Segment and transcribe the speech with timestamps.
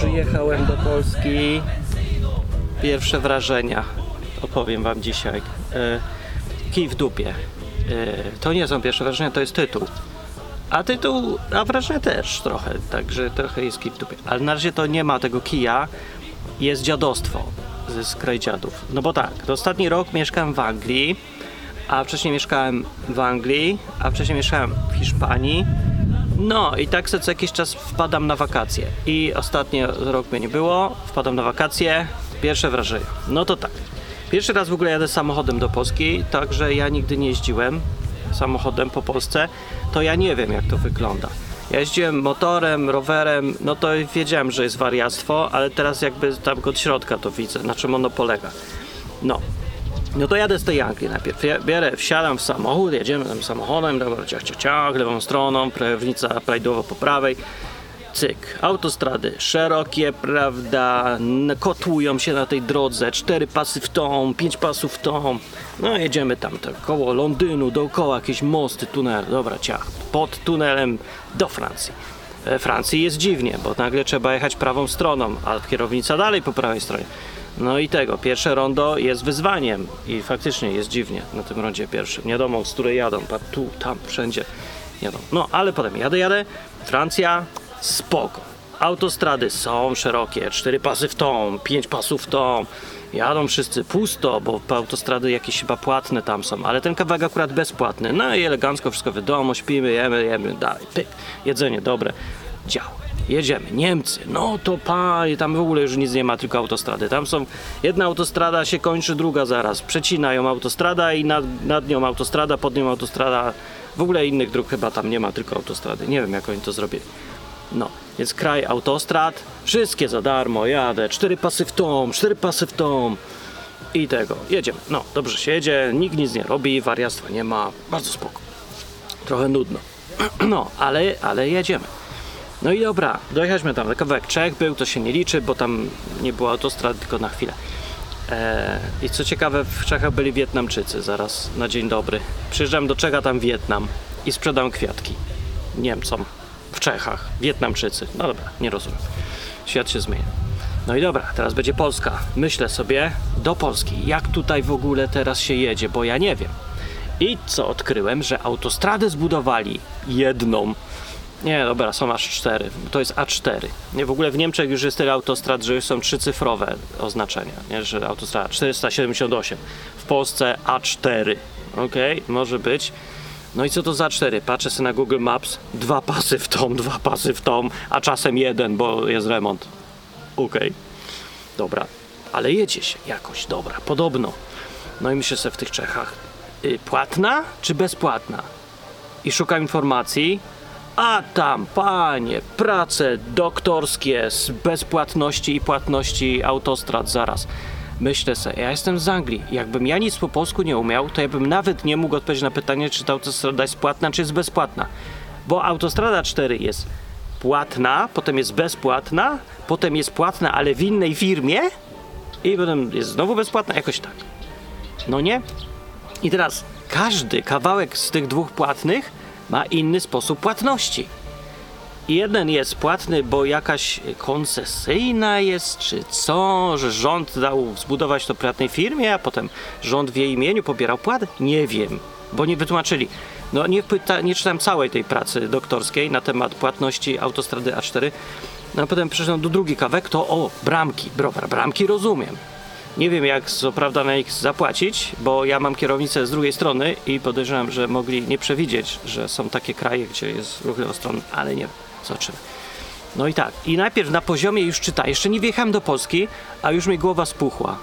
[0.00, 1.62] Przyjechałem do Polski.
[2.82, 3.84] Pierwsze wrażenia
[4.42, 5.42] opowiem wam dzisiaj.
[5.72, 6.00] E,
[6.72, 7.28] kij w dupie.
[7.28, 7.32] E,
[8.40, 9.86] to nie są pierwsze wrażenia, to jest tytuł.
[10.70, 14.16] A tytuł, a wrażenia też trochę, także trochę jest kij w dupie.
[14.26, 15.88] Ale na razie to nie ma tego kija,
[16.60, 17.42] jest dziadostwo
[17.88, 18.84] ze skraj dziadów.
[18.90, 21.16] No bo tak, to ostatni rok mieszkałem w Anglii,
[21.88, 25.66] a wcześniej mieszkałem w Anglii, a wcześniej mieszkałem w Hiszpanii.
[26.36, 28.86] No i tak sobie co jakiś czas wpadam na wakacje.
[29.06, 32.06] I ostatni rok mnie nie było, wpadam na wakacje,
[32.42, 33.06] pierwsze wrażenia.
[33.28, 33.70] No to tak.
[34.30, 37.80] Pierwszy raz w ogóle jadę samochodem do Polski, także ja nigdy nie jeździłem
[38.32, 39.48] samochodem po Polsce,
[39.92, 41.28] to ja nie wiem jak to wygląda.
[41.70, 46.78] Ja jeździłem motorem, rowerem, no to wiedziałem, że jest wariactwo, ale teraz jakby tam od
[46.78, 48.50] środka to widzę, na czym ono polega.
[49.22, 49.40] No,
[50.16, 51.42] no to jadę z tej Anglii najpierw.
[51.64, 56.82] Bierę, wsiadam w samochód, jedziemy tym samochodem, dobra, ciach, ciach, ciach, lewą stroną, prawnica prawidłowo
[56.82, 57.36] po prawej.
[58.12, 61.18] Cyk, autostrady szerokie, prawda,
[61.58, 65.38] kotłują się na tej drodze, cztery pasy w tą, pięć pasów w tą.
[65.80, 70.98] No jedziemy tam tak koło Londynu, dookoła jakieś mosty, tunel, dobra, ciach, pod tunelem
[71.34, 71.92] do Francji.
[72.44, 76.80] We Francji jest dziwnie, bo nagle trzeba jechać prawą stroną, a kierownica dalej po prawej
[76.80, 77.04] stronie.
[77.60, 82.24] No i tego, pierwsze rondo jest wyzwaniem i faktycznie jest dziwnie na tym rondzie pierwszym.
[82.24, 84.44] Nie wiadomo, z której jadą, tu, tam, wszędzie
[85.02, 85.18] jadą.
[85.32, 86.44] No, ale potem jadę, jadę,
[86.84, 87.44] Francja,
[87.80, 88.40] spoko.
[88.78, 92.66] Autostrady są szerokie, cztery pasy w tą, pięć pasów w tą.
[93.12, 98.12] Jadą wszyscy pusto, bo autostrady jakieś chyba płatne tam są, ale ten kawałek akurat bezpłatny.
[98.12, 101.06] No i elegancko wszystko wiadomo, śpimy, jemy, jemy, dalej, pyk.
[101.44, 102.12] Jedzenie dobre,
[102.66, 102.99] działa.
[103.30, 107.08] Jedziemy, Niemcy, no to panie, tam w ogóle już nic nie ma, tylko autostrady.
[107.08, 107.46] Tam są,
[107.82, 109.82] jedna autostrada się kończy, druga zaraz.
[109.82, 113.52] Przecina ją autostrada i nad, nad nią autostrada, pod nią autostrada.
[113.96, 116.08] W ogóle innych dróg chyba tam nie ma, tylko autostrady.
[116.08, 117.02] Nie wiem jak oni to zrobili.
[117.72, 122.72] No, jest kraj autostrad, wszystkie za darmo, jadę, cztery pasy w tą, cztery pasy w
[122.72, 123.16] tą
[123.94, 124.78] i tego, jedziemy.
[124.90, 128.40] No, dobrze się jedzie, nikt nic nie robi, wariactwa nie ma, bardzo spoko.
[129.24, 129.78] Trochę nudno.
[130.48, 131.99] No, ale, ale jedziemy.
[132.62, 135.88] No i dobra, dojechaliśmy tam, kawałek Czech był, to się nie liczy, bo tam
[136.22, 137.52] nie było autostrad, tylko na chwilę.
[138.30, 142.20] Eee, I co ciekawe, w Czechach byli Wietnamczycy, zaraz na dzień dobry.
[142.50, 143.88] Przyjeżdżam do Czech, a tam Wietnam
[144.26, 145.14] i sprzedam kwiatki
[145.78, 146.24] Niemcom
[146.72, 148.06] w Czechach, Wietnamczycy.
[148.18, 148.98] No dobra, nie rozumiem.
[149.66, 150.24] Świat się zmienia.
[150.86, 152.18] No i dobra, teraz będzie Polska.
[152.36, 156.48] Myślę sobie do Polski, jak tutaj w ogóle teraz się jedzie, bo ja nie wiem.
[157.20, 160.74] I co odkryłem, że autostradę zbudowali jedną.
[161.44, 162.70] Nie, dobra, są aż cztery.
[162.90, 163.68] To jest A4.
[163.94, 167.84] Nie, w ogóle w Niemczech już jest tyle autostrad, że już są trzycyfrowe oznaczenia, nie?
[167.84, 169.58] że autostrada 478.
[169.96, 171.36] W Polsce A4.
[171.76, 172.92] Okej, może być.
[173.54, 174.40] No i co to za cztery?
[174.40, 178.38] Patrzę sobie na Google Maps, dwa pasy w tą, dwa pasy w tą, a czasem
[178.38, 179.68] jeden, bo jest remont.
[180.36, 180.72] Okej,
[181.58, 181.86] dobra,
[182.32, 184.32] ale jedzie się jakoś, dobra, podobno.
[185.00, 186.12] No i myślę sobie w tych Czechach,
[186.64, 188.42] y, płatna czy bezpłatna?
[189.24, 190.40] I szukam informacji,
[191.00, 197.48] a tam, panie, prace doktorskie z bezpłatności i płatności autostrad zaraz.
[198.00, 199.42] Myślę sobie, ja jestem z Anglii.
[199.52, 202.50] Jakbym ja nic po polsku nie umiał, to ja bym nawet nie mógł odpowiedzieć na
[202.50, 204.86] pytanie, czy ta autostrada jest płatna, czy jest bezpłatna.
[205.48, 206.86] Bo autostrada 4 jest
[207.40, 211.60] płatna, potem jest bezpłatna, potem jest płatna, ale w innej firmie
[212.44, 214.14] i potem jest znowu bezpłatna, jakoś tak.
[215.08, 215.40] No nie?
[216.22, 219.19] I teraz każdy kawałek z tych dwóch płatnych
[219.50, 221.08] ma inny sposób płatności.
[222.08, 228.68] Jeden jest płatny, bo jakaś koncesyjna jest, czy co, że rząd dał zbudować to prywatnej
[228.68, 229.48] firmie, a potem
[229.82, 231.40] rząd w jej imieniu pobierał płat?
[231.40, 231.98] Nie wiem,
[232.32, 233.08] bo nie wytłumaczyli.
[233.52, 238.10] No nie, pyta, nie czytałem całej tej pracy doktorskiej na temat płatności autostrady A4.
[238.74, 242.36] No a potem przeszedłem do drugi kawek, to o, bramki, browar, bramki rozumiem.
[242.96, 246.96] Nie wiem jak co prawda na nich zapłacić, bo ja mam kierownicę z drugiej strony
[247.06, 251.54] i podejrzewam, że mogli nie przewidzieć, że są takie kraje, gdzie jest ruch lewostronny, ale
[251.54, 251.70] nie wiem,
[252.04, 252.38] zobaczymy.
[253.16, 256.28] No i tak, i najpierw na poziomie już czyta, jeszcze nie wjechałem do Polski,
[256.62, 257.78] a już mi głowa spuchła.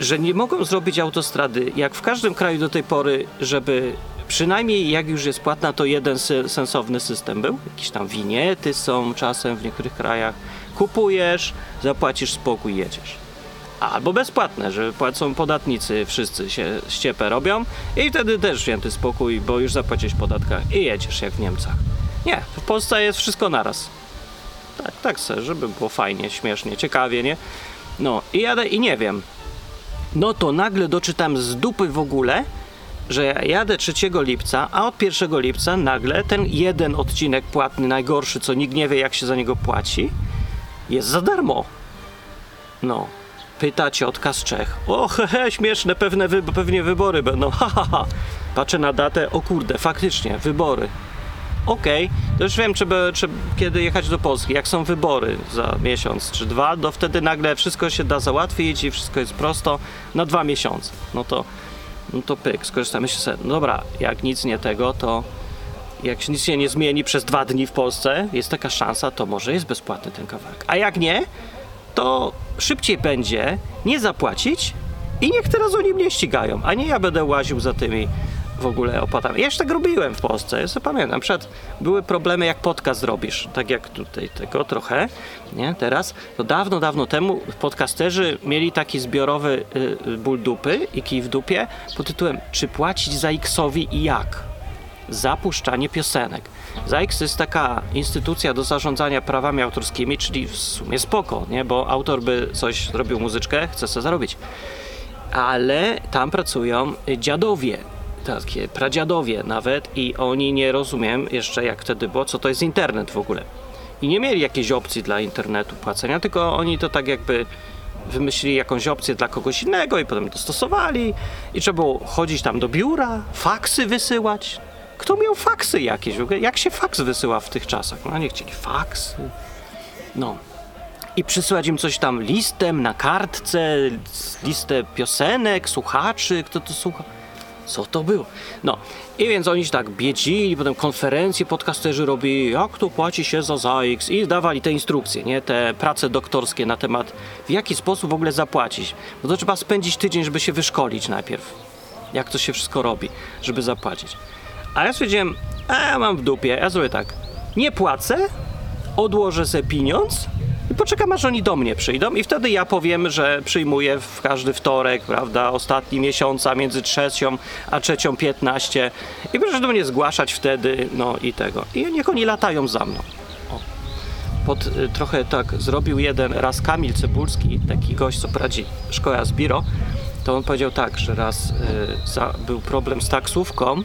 [0.00, 3.92] Że nie mogą zrobić autostrady, jak w każdym kraju do tej pory, żeby
[4.28, 7.58] przynajmniej jak już jest płatna, to jeden sensowny system był.
[7.66, 10.34] Jakieś tam winiety są czasem w niektórych krajach.
[10.74, 11.52] Kupujesz,
[11.82, 13.23] zapłacisz spokój, jedziesz
[13.92, 17.64] albo bezpłatne, że płacą podatnicy, wszyscy się ściepę robią
[17.96, 21.74] i wtedy też święty spokój, bo już zapłaciłeś podatka i jedziesz jak w Niemcach.
[22.26, 23.88] Nie, w Polsce jest wszystko naraz.
[24.78, 27.36] Tak, tak se, żeby było fajnie, śmiesznie, ciekawie, nie?
[27.98, 29.22] No i jadę i nie wiem.
[30.14, 32.44] No to nagle doczytam z dupy w ogóle,
[33.10, 38.40] że ja jadę 3 lipca, a od 1 lipca nagle ten jeden odcinek płatny, najgorszy,
[38.40, 40.10] co nikt nie wie jak się za niego płaci,
[40.90, 41.64] jest za darmo.
[42.82, 43.06] No.
[43.58, 44.76] Pyta ciotka z Czech.
[44.86, 47.50] O, hehe, śmieszne, pewne wy, pewnie wybory będą.
[47.50, 48.04] Ha, ha, ha.
[48.54, 50.88] Patrzę na datę, o kurde, faktycznie, wybory.
[51.66, 54.52] Okej, to już wiem, czy, czy kiedy jechać do Polski.
[54.52, 58.90] Jak są wybory za miesiąc czy dwa, to wtedy nagle wszystko się da załatwić i
[58.90, 59.78] wszystko jest prosto
[60.14, 60.92] na dwa miesiące.
[61.14, 61.44] No to,
[62.12, 63.38] no to pyk, skorzystamy się sobie.
[63.44, 65.24] No dobra, jak nic nie tego, to
[66.02, 69.52] jak nic się nie zmieni przez dwa dni w Polsce, jest taka szansa, to może
[69.52, 70.64] jest bezpłatny ten kawałek.
[70.66, 71.22] A jak nie,
[71.94, 74.74] to szybciej będzie nie zapłacić
[75.20, 78.08] i niech teraz oni mnie ścigają, a nie ja będę łaził za tymi
[78.58, 79.40] w ogóle opłatami.
[79.40, 81.20] Ja już tak robiłem w Polsce, ja sobie pamiętam.
[81.20, 81.48] Przed
[81.80, 85.08] były problemy, jak podcast robisz, tak jak tutaj tego trochę,
[85.52, 85.74] nie?
[85.74, 91.22] Teraz, to dawno, dawno temu podcasterzy mieli taki zbiorowy y, y, ból dupy i kij
[91.22, 94.53] w dupie pod tytułem Czy płacić za X-owi i jak?
[95.08, 96.48] Za puszczanie piosenek.
[96.86, 101.64] ZAIKS jest taka instytucja do zarządzania prawami autorskimi, czyli w sumie spoko, nie?
[101.64, 104.36] bo autor by coś zrobił muzyczkę, chce sobie zarobić.
[105.32, 107.78] Ale tam pracują dziadowie,
[108.26, 113.10] takie pradziadowie nawet i oni nie rozumiem jeszcze jak wtedy było, co to jest internet
[113.10, 113.44] w ogóle.
[114.02, 117.46] I nie mieli jakiejś opcji dla internetu płacenia, tylko oni to tak jakby
[118.06, 121.14] wymyślili jakąś opcję dla kogoś innego i potem dostosowali
[121.54, 124.60] i trzeba było chodzić tam do biura, faksy wysyłać.
[125.04, 126.16] Kto miał faksy jakieś?
[126.40, 127.98] Jak się faks wysyła w tych czasach?
[128.04, 129.16] No nie chcieli faksy.
[130.16, 130.36] No.
[131.16, 133.76] I przysyłać im coś tam listem na kartce,
[134.42, 137.04] listę piosenek, słuchaczy, kto to słucha.
[137.66, 138.26] Co to było?
[138.64, 138.78] No
[139.18, 143.56] i więc oni się tak biedzili, potem konferencje podcasterzy robili, jak to płaci się za
[143.56, 145.42] ZAX i dawali te instrukcje, nie?
[145.42, 147.12] Te prace doktorskie na temat,
[147.46, 148.94] w jaki sposób w ogóle zapłacić.
[149.22, 151.54] Bo to trzeba spędzić tydzień, żeby się wyszkolić najpierw.
[152.12, 153.08] Jak to się wszystko robi,
[153.42, 154.16] żeby zapłacić.
[154.74, 155.34] A ja stwierdziłem,
[155.68, 157.14] a ja mam w dupie, ja zrobię tak,
[157.56, 158.16] nie płacę,
[158.96, 160.26] odłożę sobie pieniądz
[160.70, 164.52] i poczekam aż oni do mnie przyjdą i wtedy ja powiem, że przyjmuję w każdy
[164.52, 167.38] wtorek, prawda, ostatni miesiąca między trzecią
[167.70, 168.90] a trzecią 15
[169.32, 171.64] i proszę do mnie zgłaszać wtedy, no i tego.
[171.74, 172.98] I niech oni latają za mną.
[173.50, 173.60] O.
[174.46, 179.32] Pod, y, trochę tak zrobił jeden raz Kamil Cebulski, taki gość, co prowadzi szkoła z
[179.32, 179.64] Biro,
[180.24, 181.52] to on powiedział tak, że raz y,
[182.04, 183.82] za, był problem z taksówką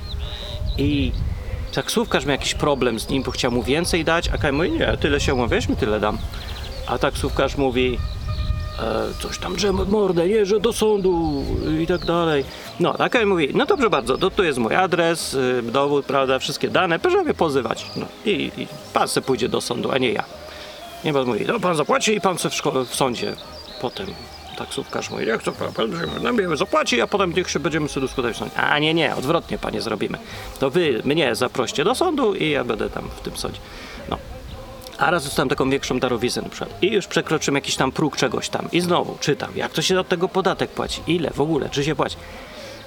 [0.79, 1.11] i
[1.73, 4.97] taksówkarz miał jakiś problem z nim, bo chciał mu więcej dać, a Kamil mówi, nie,
[4.97, 6.17] tyle się umówiłeś, mi tyle dam.
[6.87, 7.97] A taksówkarz mówi,
[8.79, 11.43] e, coś tam, że mordę, nie, że do sądu
[11.81, 12.45] i tak dalej.
[12.79, 16.39] No, a Kamil mówi, no dobrze bardzo, to tu jest mój adres, y, dowód, prawda,
[16.39, 17.85] wszystkie dane, proszę mnie pozywać.
[17.95, 20.23] No, i, i pan se pójdzie do sądu, a nie ja.
[21.03, 22.53] Nie pan mówi, no pan zapłaci i pan se w,
[22.89, 23.35] w sądzie
[23.81, 24.07] potem.
[24.59, 25.91] Taksówkarz mówi, jak to pan,
[26.21, 28.57] nam zapłaci, a potem niech się będziemy sobie sądzie.
[28.57, 30.17] A nie, nie, odwrotnie panie zrobimy.
[30.59, 33.59] To wy mnie zaproście do sądu i ja będę tam w tym sądzie.
[34.09, 34.17] No.
[34.97, 36.83] A raz dostałem taką większą darowiznę na przykład.
[36.83, 38.67] I już przekroczyłem jakiś tam próg czegoś tam.
[38.71, 41.95] I znowu czytam, jak to się od tego podatek płaci, ile w ogóle, czy się
[41.95, 42.15] płaci.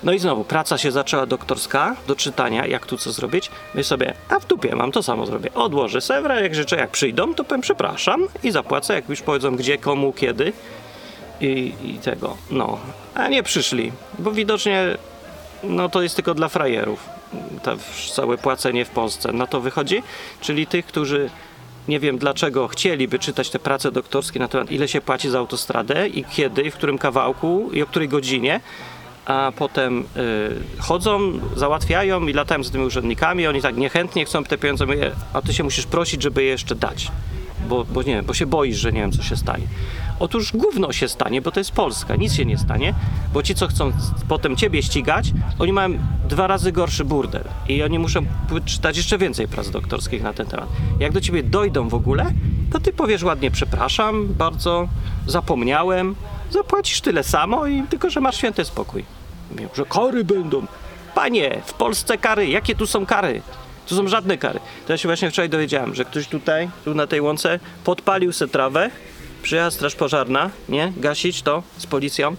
[0.03, 3.51] No i znowu, praca się zaczęła doktorska do czytania, jak tu co zrobić.
[3.75, 5.55] My sobie, a w dupie mam, to samo zrobię.
[5.55, 9.79] Odłożę sewra, jak życzę, jak przyjdą, to powiem przepraszam i zapłacę, jak już powiedzą gdzie,
[9.79, 10.53] komu, kiedy
[11.43, 12.37] i, i tego.
[12.51, 12.79] No,
[13.15, 14.97] a nie przyszli, bo widocznie
[15.63, 17.09] no to jest tylko dla frajerów.
[17.63, 17.77] To
[18.13, 19.33] całe płacenie w Polsce.
[19.33, 20.03] Na to wychodzi,
[20.41, 21.31] czyli tych, którzy
[21.89, 26.09] nie wiem dlaczego chcieliby czytać te prace doktorskie na temat ile się płaci za autostradę
[26.09, 28.61] i kiedy, w którym kawałku i o której godzinie,
[29.27, 30.05] a potem y,
[30.79, 34.87] chodzą, załatwiają i latają z tymi urzędnikami, oni tak niechętnie chcą te pieniądze,
[35.33, 37.09] a ty się musisz prosić, żeby je jeszcze dać,
[37.69, 39.65] bo, bo nie bo się boisz, że nie wiem co się stanie.
[40.19, 42.95] Otóż gówno się stanie, bo to jest Polska, nic się nie stanie,
[43.33, 43.93] bo ci co chcą
[44.29, 48.21] potem ciebie ścigać, oni mają dwa razy gorszy burdel i oni muszą
[48.65, 50.69] czytać jeszcze więcej prac doktorskich na ten temat.
[51.01, 52.33] Jak do ciebie dojdą w ogóle,
[52.73, 54.89] to ty powiesz ładnie przepraszam, bardzo
[55.27, 56.15] zapomniałem,
[56.51, 59.05] zapłacisz tyle samo i tylko, że masz święty spokój.
[59.51, 60.67] Mówią, że kary będą.
[61.15, 63.43] Panie, w Polsce kary, jakie tu są kary?
[63.87, 64.61] Tu są żadne kary.
[64.87, 68.49] To ja się właśnie wczoraj dowiedziałem, że ktoś tutaj, tu na tej łące, podpalił se
[68.49, 68.91] trawę,
[69.43, 70.93] przyjechała straż pożarna, nie?
[70.97, 72.37] Gasić to z policją.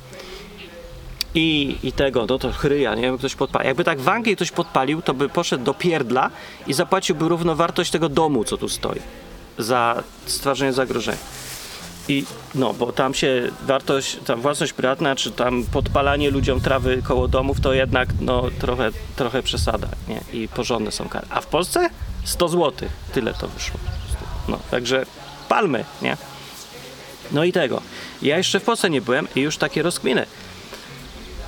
[1.35, 3.17] I, I tego, no to chryja, nie?
[3.17, 3.67] Ktoś podpalił.
[3.67, 6.29] Jakby tak w Anglii ktoś podpalił, to by poszedł do pierdla
[6.67, 8.99] i zapłaciłby równowartość tego domu, co tu stoi.
[9.57, 11.17] Za stwarzanie zagrożenia.
[12.07, 17.27] I no, bo tam się wartość, tam własność prywatna, czy tam podpalanie ludziom trawy koło
[17.27, 20.21] domów, to jednak no trochę, trochę przesada, nie?
[20.33, 21.27] I porządne są kary.
[21.29, 21.89] A w Polsce
[22.23, 23.79] 100 zł, tyle to wyszło.
[24.47, 25.05] No, także
[25.49, 26.17] palmy, nie?
[27.33, 27.81] No i tego.
[28.21, 30.25] Ja jeszcze w Polsce nie byłem i już takie rozkminy.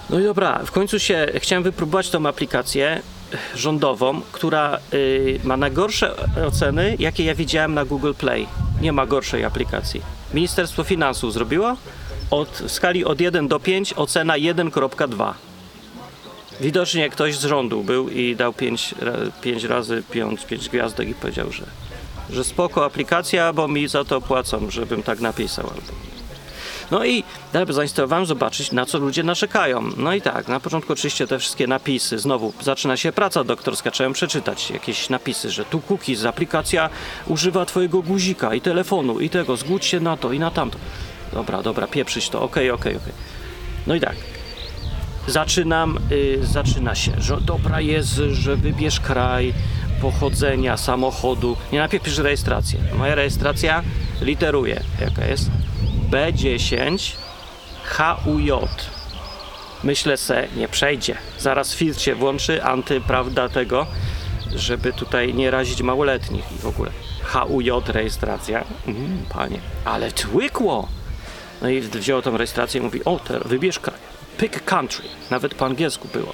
[0.10, 3.02] No i dobra, w końcu się chciałem wypróbować tą aplikację
[3.56, 6.16] rządową, która y, ma najgorsze
[6.48, 8.48] oceny, jakie ja widziałem na Google Play.
[8.82, 10.02] Nie ma gorszej aplikacji.
[10.34, 11.78] Ministerstwo Finansów zrobiło.
[12.32, 15.34] Od, w skali od 1 do 5 ocena 1.2.
[16.62, 18.96] Widocznie ktoś z rządu był i dał 5,
[19.42, 21.64] 5 razy 5, 5 gwiazdek i powiedział, że,
[22.30, 25.72] że spoko aplikacja, bo mi za to płacą, żebym tak napisał.
[26.92, 27.24] No i
[27.70, 29.90] zainstalowałem zobaczyć, na co ludzie narzekają.
[29.98, 34.14] No i tak, na początku oczywiście te wszystkie napisy, znowu zaczyna się praca doktorska, trzeba
[34.14, 36.90] przeczytać jakieś napisy, że tu cookies, aplikacja
[37.28, 40.78] używa twojego guzika i telefonu i tego, zgódź się na to i na tamto.
[41.34, 43.14] Dobra, dobra, pieprzyć to, okej, okej, okej.
[43.88, 44.16] No i tak,
[45.28, 49.54] zaczynam, y, zaczyna się, że dobra jest, że wybierz kraj
[50.02, 51.58] pochodzenia samochodu.
[51.72, 52.80] Nie najpierw pisz rejestrację.
[52.98, 53.84] Moja rejestracja
[54.22, 55.50] literuje, jaka jest?
[56.12, 57.16] B10
[57.86, 58.52] HUJ.
[59.84, 61.18] Myślę se, nie przejdzie.
[61.40, 63.86] Zaraz filtr się włączy, anty, prawda, tego,
[64.56, 66.92] żeby tutaj nie razić małoletnich i w ogóle.
[67.24, 68.64] HUJ rejestracja.
[68.88, 70.88] Mm, panie, ale twykło!
[71.62, 74.00] No i wziął tą rejestrację i mówi, o, wybierz kraj.
[74.38, 75.06] Pick country.
[75.32, 76.34] Nawet po angielsku było.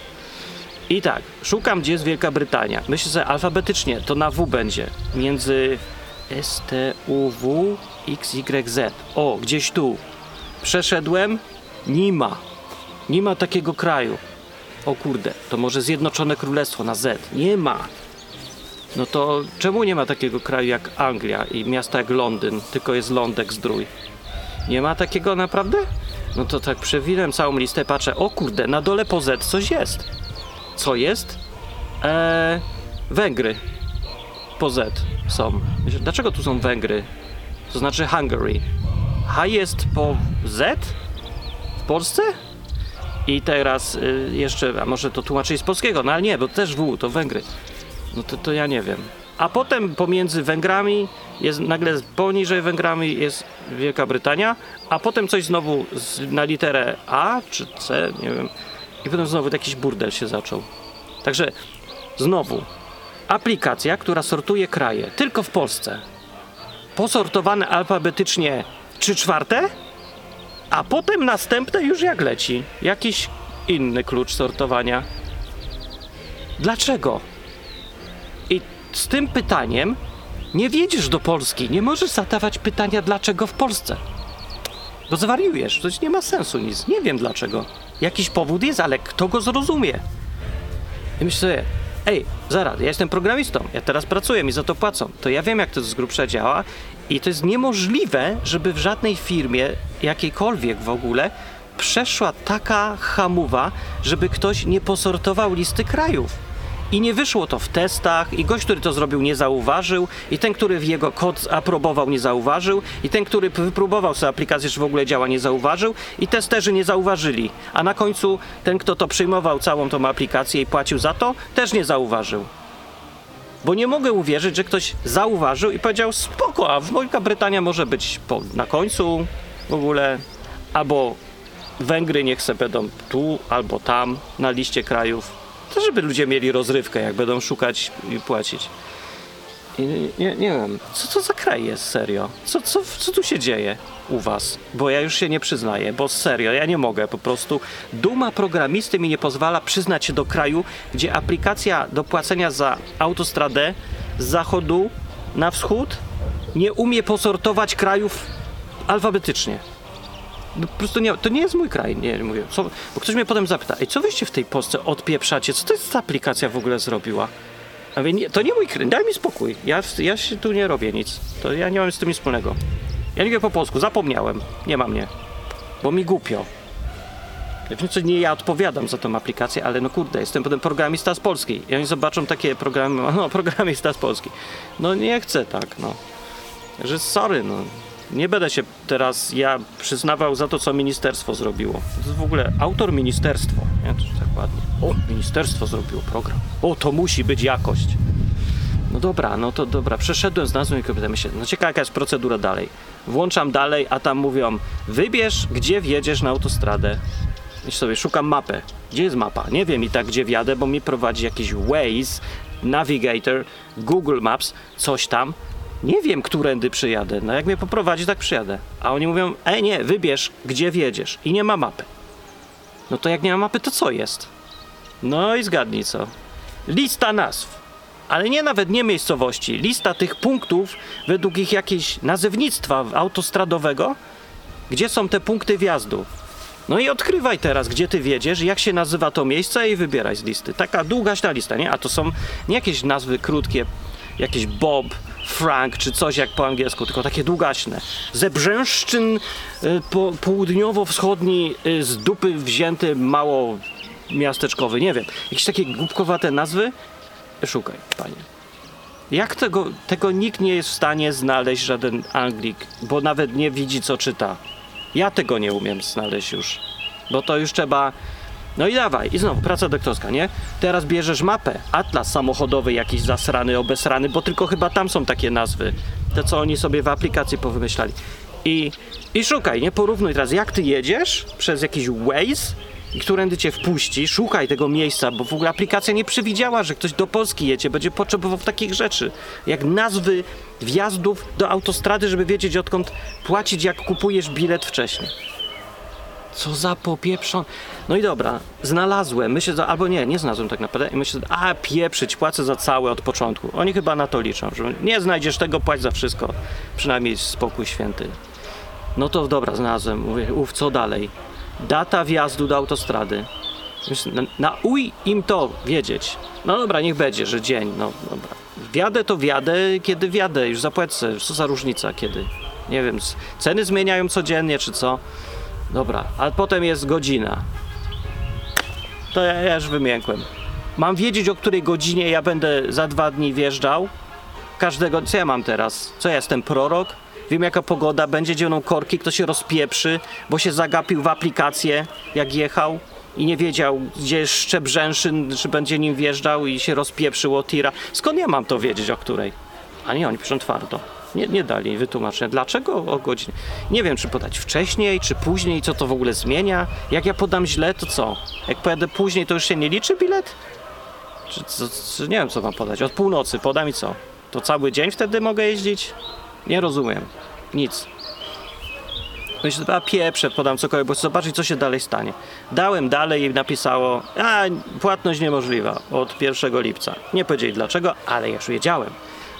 [0.91, 2.81] I tak, szukam gdzie jest Wielka Brytania.
[2.87, 4.87] Myślę sobie alfabetycznie, to na W będzie.
[5.15, 5.77] Między
[6.31, 8.93] S, T, U, W, X, Y, Z.
[9.15, 9.97] O, gdzieś tu.
[10.61, 11.39] Przeszedłem,
[11.87, 12.37] nie ma.
[13.09, 14.17] Nie ma takiego kraju.
[14.85, 17.19] O kurde, to może Zjednoczone Królestwo na Z.
[17.33, 17.87] Nie ma.
[18.95, 23.11] No to czemu nie ma takiego kraju jak Anglia i miasta jak Londyn, tylko jest
[23.11, 23.87] lądek zdrój?
[24.69, 25.77] Nie ma takiego naprawdę?
[26.35, 30.20] No to tak przewilem całą listę, patrzę, o kurde, na dole po Z coś jest.
[30.81, 31.37] Co jest?
[32.03, 32.59] Eee,
[33.11, 33.55] Węgry.
[34.59, 35.61] Po Z są.
[35.99, 37.03] Dlaczego tu są Węgry?
[37.73, 38.61] To znaczy Hungary.
[39.27, 40.85] H jest po Z?
[41.77, 42.21] W Polsce?
[43.27, 46.75] I teraz y, jeszcze, a może to tłumaczyć z polskiego, no ale nie, bo też
[46.75, 47.41] W, to Węgry.
[48.15, 48.97] No to, to ja nie wiem.
[49.37, 51.07] A potem pomiędzy Węgrami
[51.41, 54.55] jest nagle poniżej Węgrami jest Wielka Brytania,
[54.89, 58.49] a potem coś znowu z, na literę A czy C, nie wiem.
[59.05, 60.63] I potem znowu jakiś burdel się zaczął.
[61.23, 61.51] Także
[62.17, 62.63] znowu
[63.27, 66.01] aplikacja, która sortuje kraje tylko w Polsce.
[66.95, 68.63] Posortowane alfabetycznie
[68.99, 69.69] 3 czwarte,
[70.69, 72.63] a potem następne już jak leci.
[72.81, 73.29] Jakiś
[73.67, 75.03] inny klucz sortowania.
[76.59, 77.19] Dlaczego?
[78.49, 79.95] I z tym pytaniem
[80.53, 81.69] nie wiedziesz do Polski.
[81.69, 83.97] Nie możesz zadawać pytania, dlaczego w Polsce.
[85.11, 86.87] Bo zwariujesz, to nie ma sensu nic.
[86.87, 87.65] Nie wiem dlaczego.
[88.01, 89.99] Jakiś powód jest, ale kto go zrozumie?
[91.21, 91.63] I myślę sobie,
[92.05, 95.09] ej, zaraz, ja jestem programistą, ja teraz pracuję, mi za to płacą.
[95.21, 96.63] To ja wiem, jak to z grubsza działa
[97.09, 99.69] i to jest niemożliwe, żeby w żadnej firmie,
[100.01, 101.31] jakiejkolwiek w ogóle,
[101.77, 103.71] przeszła taka hamuwa,
[104.03, 106.50] żeby ktoś nie posortował listy krajów.
[106.91, 110.53] I nie wyszło to w testach, i gość, który to zrobił, nie zauważył, i ten,
[110.53, 114.83] który w jego kod aprobował, nie zauważył, i ten, który wypróbował sobie aplikację, czy w
[114.83, 117.49] ogóle działa, nie zauważył, i testerzy nie zauważyli.
[117.73, 121.73] A na końcu ten, kto to przyjmował całą tą aplikację i płacił za to, też
[121.73, 122.45] nie zauważył.
[123.65, 128.19] Bo nie mogę uwierzyć, że ktoś zauważył i powiedział spoko, a Wielka Brytania może być
[128.27, 129.27] po, na końcu
[129.69, 130.17] w ogóle,
[130.73, 131.15] albo
[131.79, 135.40] Węgry niech se będą tu albo tam na liście krajów.
[135.73, 138.69] To żeby ludzie mieli rozrywkę, jak będą szukać i płacić.
[139.79, 142.29] I nie, nie, wiem, co to za kraj jest serio?
[142.45, 143.77] Co, co, co tu się dzieje
[144.09, 144.57] u was?
[144.73, 147.59] Bo ja już się nie przyznaję, bo serio, ja nie mogę po prostu.
[147.93, 150.63] Duma programisty mi nie pozwala przyznać się do kraju,
[150.93, 153.73] gdzie aplikacja do płacenia za autostradę
[154.19, 154.89] z zachodu
[155.35, 155.97] na wschód
[156.55, 158.25] nie umie posortować krajów
[158.87, 159.59] alfabetycznie.
[160.55, 162.43] No, po prostu nie, to nie jest mój kraj, nie mówię.
[162.49, 162.63] Co,
[162.95, 165.53] bo ktoś mnie potem zapyta, ej, co wyście w tej Polsce odpieprzacie?
[165.53, 167.27] Co to jest ta aplikacja w ogóle zrobiła?
[167.95, 169.55] A mówię, nie, to nie mój kraj, daj mi spokój.
[169.65, 171.19] Ja, ja się tu nie robię nic.
[171.43, 172.55] To ja nie mam z tym nic wspólnego.
[173.15, 174.41] Ja nie wiem po polsku, zapomniałem.
[174.67, 175.07] Nie ma mnie.
[175.83, 176.45] Bo mi głupio.
[177.89, 181.61] Co nie ja odpowiadam za tą aplikację, ale no kurde, jestem potem programista z Polski.
[181.69, 184.29] I oni zobaczą takie programy, no programista z Polski.
[184.79, 185.93] No nie chcę tak, no.
[186.83, 187.55] Że sorry, no.
[188.13, 191.73] Nie będę się teraz ja przyznawał za to, co ministerstwo zrobiło.
[191.73, 193.61] To jest w ogóle autor ministerstwo.
[193.83, 193.93] Nie?
[193.93, 194.61] To tak ładnie.
[194.81, 196.39] O, ministerstwo zrobiło program.
[196.61, 197.87] O, to musi być jakość.
[198.91, 199.97] No dobra, no to dobra.
[199.97, 202.69] Przeszedłem z nazwą i kobietę myślę, no ciekawa jaka jest procedura dalej.
[203.07, 206.97] Włączam dalej, a tam mówią, wybierz, gdzie wjedziesz na autostradę.
[207.67, 208.61] I sobie szukam mapę.
[208.91, 209.45] Gdzie jest mapa?
[209.51, 212.21] Nie wiem i tak, gdzie wjadę, bo mi prowadzi jakiś Waze,
[212.63, 213.45] Navigator,
[213.77, 215.33] Google Maps, coś tam.
[215.83, 217.19] Nie wiem, którędy przyjadę.
[217.23, 218.59] No jak mnie poprowadzi, tak przyjadę.
[218.81, 221.19] A oni mówią, e nie, wybierz, gdzie wjedziesz.
[221.25, 221.83] I nie ma mapy.
[222.91, 224.27] No to jak nie ma mapy, to co jest?
[225.03, 226.07] No i zgadnij co.
[226.67, 227.61] Lista nazw.
[228.09, 229.53] ale nie nawet nie miejscowości.
[229.57, 230.75] Lista tych punktów
[231.07, 233.95] według ich jakiegoś nazewnictwa autostradowego,
[234.71, 236.05] gdzie są te punkty wjazdu.
[236.69, 240.23] No i odkrywaj teraz, gdzie ty wiedziesz, jak się nazywa to miejsce i wybieraj z
[240.23, 240.53] listy.
[240.53, 241.71] Taka długaśna lista, nie?
[241.71, 242.11] A to są
[242.49, 243.65] nie jakieś nazwy krótkie,
[244.19, 244.85] jakieś Bob,
[245.31, 247.81] Frank czy coś jak po angielsku, tylko takie długaśne.
[248.13, 249.19] Ze Brzęszczyn
[249.63, 253.57] y, po, południowo-wschodni y, z dupy wzięty mało
[254.11, 255.05] miasteczkowy, nie wiem.
[255.31, 256.71] Jakieś takie głupkowate nazwy?
[257.45, 258.15] Szukaj, panie.
[259.11, 263.81] Jak tego, tego nikt nie jest w stanie znaleźć, żaden Anglik, bo nawet nie widzi,
[263.81, 264.37] co czyta.
[264.95, 266.59] Ja tego nie umiem znaleźć już,
[267.11, 267.91] bo to już trzeba.
[268.57, 270.29] No i dawaj, i znowu praca doktorska, nie?
[270.59, 275.73] Teraz bierzesz mapę, atlas samochodowy jakiś zasrany, obesrany, bo tylko chyba tam są takie nazwy.
[276.15, 277.93] Te, co oni sobie w aplikacji powymyślali.
[278.45, 278.71] I,
[279.13, 279.71] i szukaj, nie?
[279.71, 282.55] Porównuj teraz, jak ty jedziesz przez jakiś Waze
[282.95, 286.93] i którędy cię wpuści, szukaj tego miejsca, bo w ogóle aplikacja nie przewidziała, że ktoś
[286.93, 289.11] do Polski jedzie, będzie potrzebował takich rzeczy,
[289.47, 290.23] jak nazwy
[290.61, 292.91] wjazdów do autostrady, żeby wiedzieć odkąd
[293.25, 295.09] płacić, jak kupujesz bilet wcześniej.
[296.33, 297.45] Co za popieprzon.
[297.89, 300.89] No i dobra, znalazłem, myślę, albo nie, nie znalazłem tak naprawdę.
[300.93, 303.49] I myślę, a pieprzyć, płacę za całe od początku.
[303.53, 306.33] Oni chyba na to liczą, że nie znajdziesz tego, płać za wszystko.
[306.77, 308.07] Przynajmniej spokój święty.
[308.97, 309.99] No to dobra, znalazłem.
[309.99, 311.09] Mówię, uf, co dalej?
[311.59, 313.25] Data wjazdu do autostrady.
[313.89, 316.17] Myślę, na- Nauj im to wiedzieć.
[316.45, 317.73] No dobra, niech będzie, że dzień.
[317.77, 318.29] No dobra.
[318.73, 320.49] Wjadę to wjadę, kiedy wjadę.
[320.49, 321.19] Już zapłacę.
[321.19, 322.25] Co za różnica, kiedy?
[322.69, 322.99] Nie wiem,
[323.39, 324.99] ceny zmieniają codziennie, czy co?
[325.73, 327.37] Dobra, a potem jest godzina.
[329.13, 330.21] To ja, ja już wymiękłem.
[330.77, 333.89] Mam wiedzieć, o której godzinie ja będę za dwa dni wjeżdżał.
[334.57, 335.93] Każdego, co ja mam teraz?
[335.99, 336.87] Co ja jestem prorok?
[337.29, 339.99] Wiem jaka pogoda będzie, gdzie będą korki, kto się rozpieprzy,
[340.29, 341.85] bo się zagapił w aplikację,
[342.15, 342.79] jak jechał
[343.17, 347.71] i nie wiedział, gdzie jest Szczebrzęszyn, czy będzie nim wjeżdżał i się rozpieprzył o tira.
[347.93, 349.31] Skąd ja mam to wiedzieć, o której?
[349.87, 350.79] A nie, oni piszą twardo.
[351.15, 352.29] Nie, nie dali wytłumaczenia.
[352.29, 353.33] Dlaczego o godzinie?
[353.71, 356.67] Nie wiem, czy podać wcześniej, czy później, co to w ogóle zmienia.
[356.91, 358.17] Jak ja podam źle, to co?
[358.47, 360.35] Jak pojadę później, to już się nie liczy bilet?
[361.29, 362.81] Czy, co, nie wiem, co mam podać.
[362.81, 363.95] Od północy podam i co?
[364.31, 365.93] To cały dzień wtedy mogę jeździć?
[366.47, 367.05] Nie rozumiem.
[367.53, 367.87] Nic.
[369.43, 372.13] Myślę, a pieprze, podam cokolwiek, bo chcę zobaczyć, co się dalej stanie.
[372.51, 374.43] Dałem dalej i napisało, a
[374.81, 376.95] płatność niemożliwa od 1 lipca.
[377.13, 378.89] Nie powiedzieli dlaczego, ale już wiedziałem.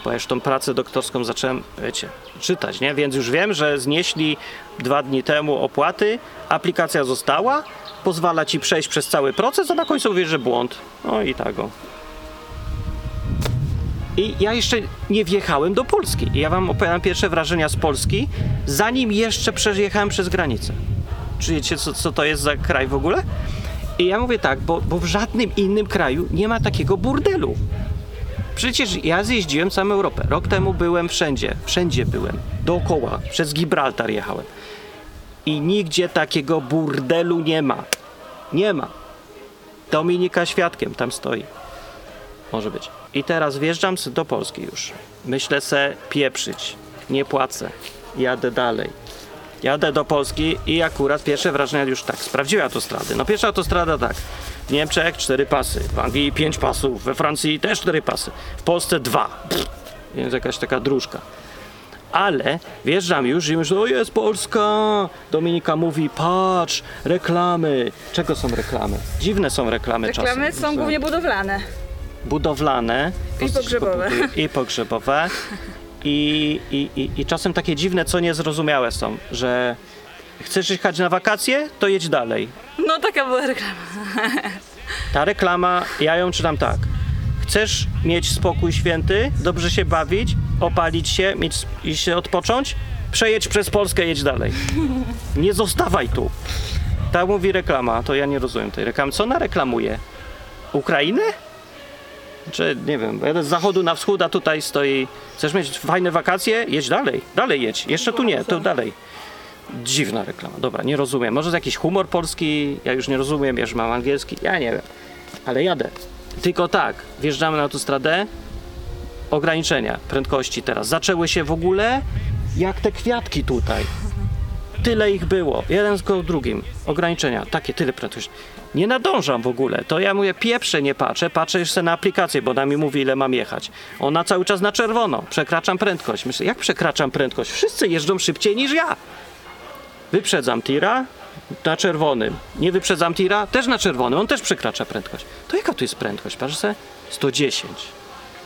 [0.04, 2.10] Bo już tą pracę doktorską zacząłem, wiecie,
[2.40, 2.94] czytać, nie?
[2.94, 4.38] Więc już wiem, że znieśli
[4.80, 7.64] dwa dni temu opłaty, aplikacja została,
[8.04, 10.78] pozwala ci przejść przez cały proces, a na końcu mówisz, że błąd.
[11.06, 11.70] No i tak o.
[14.18, 14.78] I ja jeszcze
[15.10, 16.28] nie wjechałem do Polski.
[16.34, 18.28] Ja wam opowiadam pierwsze wrażenia z Polski,
[18.66, 20.74] zanim jeszcze przejechałem przez granicę.
[21.40, 23.24] Czujecie, co, co to jest za kraj w ogóle?
[24.00, 27.56] I ja mówię tak, bo, bo w żadnym innym kraju nie ma takiego burdelu.
[28.56, 30.24] Przecież ja zjeździłem całą Europę.
[30.30, 31.56] Rok temu byłem wszędzie.
[31.66, 32.40] Wszędzie byłem.
[32.66, 33.20] Dookoła.
[33.32, 34.46] Przez Gibraltar jechałem.
[35.46, 37.84] I nigdzie takiego burdelu nie ma.
[38.54, 38.88] Nie ma.
[39.92, 41.44] Dominika świadkiem tam stoi.
[42.52, 42.90] Może być.
[43.14, 44.92] I teraz wjeżdżam do Polski już.
[45.26, 46.76] Myślę se pieprzyć.
[47.10, 47.70] Nie płacę.
[48.18, 48.90] Jadę dalej.
[49.64, 52.18] Jadę do Polski i akurat pierwsze wrażenia już tak.
[52.18, 53.16] Sprawdziłem autostrady.
[53.16, 54.16] No pierwsza autostrada tak.
[54.72, 59.00] W Niemczech cztery pasy, w Anglii pięć pasów, we Francji też cztery pasy, w Polsce
[59.00, 59.44] dwa.
[59.50, 59.66] Pff,
[60.16, 61.22] Więc jakaś taka dróżka.
[62.12, 64.60] Ale wjeżdżam już i myślę, o jest Polska!
[65.32, 67.92] Dominika mówi, patrz, reklamy.
[68.14, 68.98] Czego są reklamy?
[69.20, 70.62] Dziwne są reklamy, Reklamy czasem.
[70.62, 71.60] są głównie budowlane.
[72.26, 74.10] budowlane I pogrzebowe.
[74.36, 75.30] i pogrzebowe
[76.04, 79.76] i, i, i, i czasem takie dziwne, co niezrozumiałe są, że
[80.44, 82.48] chcesz jechać na wakacje, to jedź dalej.
[82.88, 83.74] No taka była reklama.
[85.14, 86.78] Ta reklama, ja ją czytam tak.
[87.44, 92.76] Chcesz mieć spokój święty, dobrze się bawić, opalić się, mieć, i się odpocząć?
[93.12, 94.52] Przejedź przez Polskę, jedź dalej.
[95.36, 96.30] Nie zostawaj tu.
[97.12, 99.12] Tak mówi reklama, to ja nie rozumiem tej reklamy.
[99.12, 99.98] Co ona reklamuje?
[100.74, 101.22] Ukrainę?
[102.52, 105.08] Czy nie wiem, jadę z zachodu na wschód, a tutaj stoi.
[105.38, 106.66] Chcesz mieć fajne wakacje?
[106.68, 107.86] Jedź dalej, dalej jedź.
[107.88, 108.94] Jeszcze tu nie, tu dalej.
[109.84, 110.56] Dziwna reklama.
[110.58, 111.34] Dobra, nie rozumiem.
[111.34, 112.78] Może jakiś humor polski?
[112.86, 114.38] Ja już nie rozumiem, ja już mam angielski.
[114.42, 114.82] Ja nie wiem.
[115.46, 115.90] Ale jadę.
[116.42, 118.26] Tylko tak, wjeżdżamy na autostradę.
[119.32, 122.02] Ograniczenia prędkości teraz zaczęły się w ogóle
[122.58, 123.84] jak te kwiatki tutaj.
[124.84, 126.64] Tyle ich było, jeden z drugim.
[126.86, 128.30] Ograniczenia, takie, tyle prędkości.
[128.76, 129.84] Nie nadążam w ogóle.
[129.88, 133.16] To ja mówię, pieprze nie patrzę, patrzę jeszcze na aplikację, bo ona mi mówi, ile
[133.16, 133.72] mam jechać.
[134.00, 135.24] Ona cały czas na czerwono.
[135.30, 136.26] Przekraczam prędkość.
[136.26, 137.52] Myślę, jak przekraczam prędkość?
[137.52, 138.96] Wszyscy jeżdżą szybciej niż ja.
[140.12, 141.06] Wyprzedzam tira
[141.66, 142.36] na czerwonym.
[142.60, 144.20] Nie wyprzedzam tira, też na czerwonym.
[144.20, 145.26] On też przekracza prędkość.
[145.48, 146.36] To jaka tu jest prędkość?
[146.36, 146.76] Patrz se,
[147.10, 147.72] 110.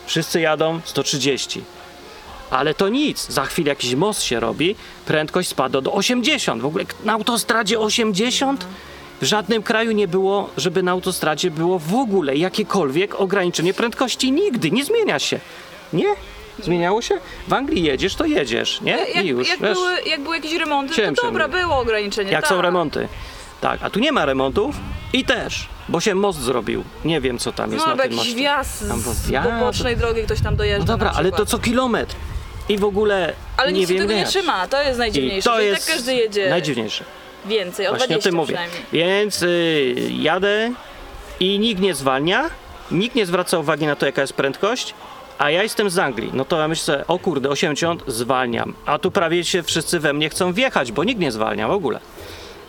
[0.05, 1.63] Wszyscy jadą 130.
[2.49, 4.75] Ale to nic, za chwilę jakiś most się robi,
[5.05, 6.61] prędkość spada do 80.
[6.61, 8.65] W ogóle na autostradzie 80?
[9.21, 14.31] W żadnym kraju nie było, żeby na autostradzie było w ogóle jakiekolwiek ograniczenie prędkości.
[14.31, 15.39] Nigdy, nie zmienia się.
[15.93, 16.15] Nie?
[16.63, 17.19] Zmieniało się?
[17.47, 18.91] W Anglii jedziesz, to jedziesz, nie?
[18.91, 22.31] Jak, I już, jak, wiesz, były, jak były jakieś remonty, Chciałem to dobra, było ograniczenie.
[22.31, 22.49] jak tak.
[22.49, 23.07] są remonty.
[23.61, 24.75] Tak, a tu nie ma remontów
[25.13, 26.83] i też, bo się most zrobił.
[27.05, 28.35] Nie wiem, co tam jest No na tym jakiś moście.
[28.35, 29.49] wjazd Tam z wjazd.
[29.59, 31.49] bocznej drogi ktoś tam dojeżdża No dobra, na ale to przykład.
[31.49, 32.15] co kilometr.
[32.69, 34.29] I w ogóle Ale nie nic się wiem tego nie jak.
[34.29, 37.03] trzyma, to jest I najdziwniejsze, to że i jest tak każdy jedzie najdziwniejsze.
[37.45, 38.53] więcej, o Właśnie 20 o tym mówię.
[38.55, 38.81] przynajmniej.
[38.93, 40.71] Więc y, jadę
[41.39, 42.49] i nikt nie zwalnia,
[42.91, 44.93] nikt nie zwraca uwagi na to, jaka jest prędkość,
[45.39, 46.29] a ja jestem z Anglii.
[46.33, 48.73] No to ja myślę, o kurde, 80, zwalniam.
[48.85, 51.99] A tu prawie się wszyscy we mnie chcą wjechać, bo nikt nie zwalnia w ogóle.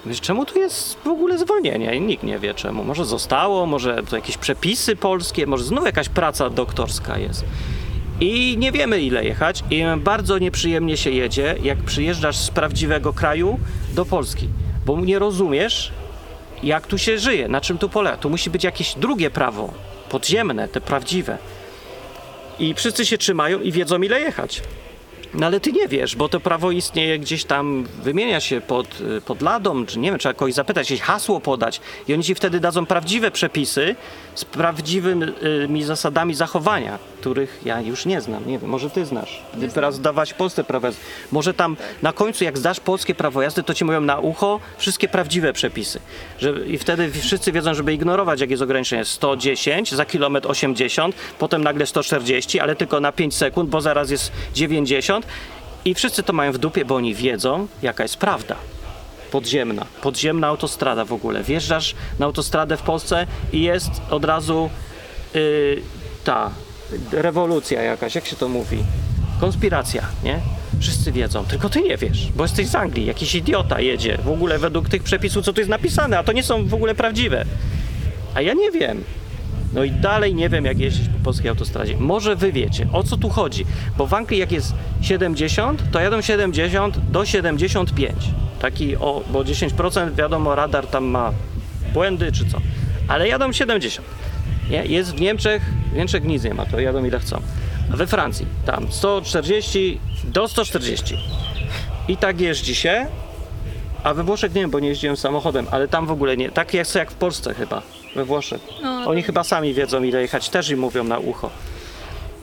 [0.06, 1.94] Myślę, czemu tu jest w ogóle zwolnienie?
[1.94, 2.84] I nikt nie wie czemu.
[2.84, 7.44] Może zostało, może to jakieś przepisy polskie, może znów jakaś praca doktorska jest.
[8.20, 13.58] I nie wiemy ile jechać i bardzo nieprzyjemnie się jedzie, jak przyjeżdżasz z prawdziwego kraju
[13.94, 14.48] do Polski,
[14.86, 15.92] bo nie rozumiesz,
[16.62, 18.16] jak tu się żyje, na czym tu polega.
[18.16, 19.72] Tu musi być jakieś drugie prawo,
[20.10, 21.38] podziemne, te prawdziwe.
[22.58, 24.62] I wszyscy się trzymają i wiedzą ile jechać.
[25.36, 29.20] No ale ty nie wiesz, bo to prawo istnieje gdzieś tam, wymienia się pod, y,
[29.20, 32.60] pod ladą, czy nie wiem, trzeba kogoś zapytać, jakieś hasło podać i oni ci wtedy
[32.60, 33.96] dadzą prawdziwe przepisy
[34.34, 38.46] z prawdziwymi zasadami zachowania, których ja już nie znam.
[38.46, 39.42] Nie wiem, może ty znasz.
[39.60, 41.02] Ty teraz zdawać Polsce prawo jazdy.
[41.32, 45.08] Może tam na końcu, jak zdasz polskie prawo jazdy, to ci mówią na ucho wszystkie
[45.08, 46.00] prawdziwe przepisy.
[46.38, 51.64] Że, I wtedy wszyscy wiedzą, żeby ignorować, jak jest ograniczenie 110, za kilometr 80, potem
[51.64, 55.25] nagle 140, ale tylko na 5 sekund, bo zaraz jest 90.
[55.84, 58.56] I wszyscy to mają w dupie, bo oni wiedzą, jaka jest prawda
[59.30, 61.42] podziemna, podziemna autostrada w ogóle.
[61.42, 64.70] Wjeżdżasz na autostradę w Polsce i jest od razu
[65.34, 65.82] yy,
[66.24, 66.50] ta
[67.12, 68.78] rewolucja jakaś, jak się to mówi?
[69.40, 70.40] Konspiracja, nie?
[70.80, 74.58] Wszyscy wiedzą, tylko ty nie wiesz, bo jesteś z Anglii, jakiś idiota jedzie w ogóle
[74.58, 77.44] według tych przepisów, co tu jest napisane, a to nie są w ogóle prawdziwe.
[78.34, 79.04] A ja nie wiem.
[79.76, 81.96] No i dalej nie wiem, jak jeździć po polskiej autostradzie.
[81.96, 83.66] Może wy wiecie, o co tu chodzi.
[83.98, 88.14] Bo w Anglii jak jest 70, to jadą 70 do 75.
[88.60, 91.32] Taki o, bo 10% wiadomo, radar tam ma
[91.92, 92.58] błędy czy co.
[93.08, 94.06] Ale jadą 70.
[94.70, 94.86] Nie?
[94.86, 95.62] Jest w Niemczech,
[95.92, 97.42] w Niemczech nic nie ma, to jadą ile chcą.
[97.92, 101.16] A we Francji tam 140 do 140.
[102.08, 103.06] I tak jeździ się,
[104.04, 106.50] a we Włoszech nie wiem, bo nie jeździłem samochodem, ale tam w ogóle nie.
[106.50, 107.82] Tak jest jak w Polsce chyba,
[108.16, 108.60] we Włoszech.
[108.82, 111.50] No, Oni chyba sami wiedzą ile jechać, też im mówią na ucho.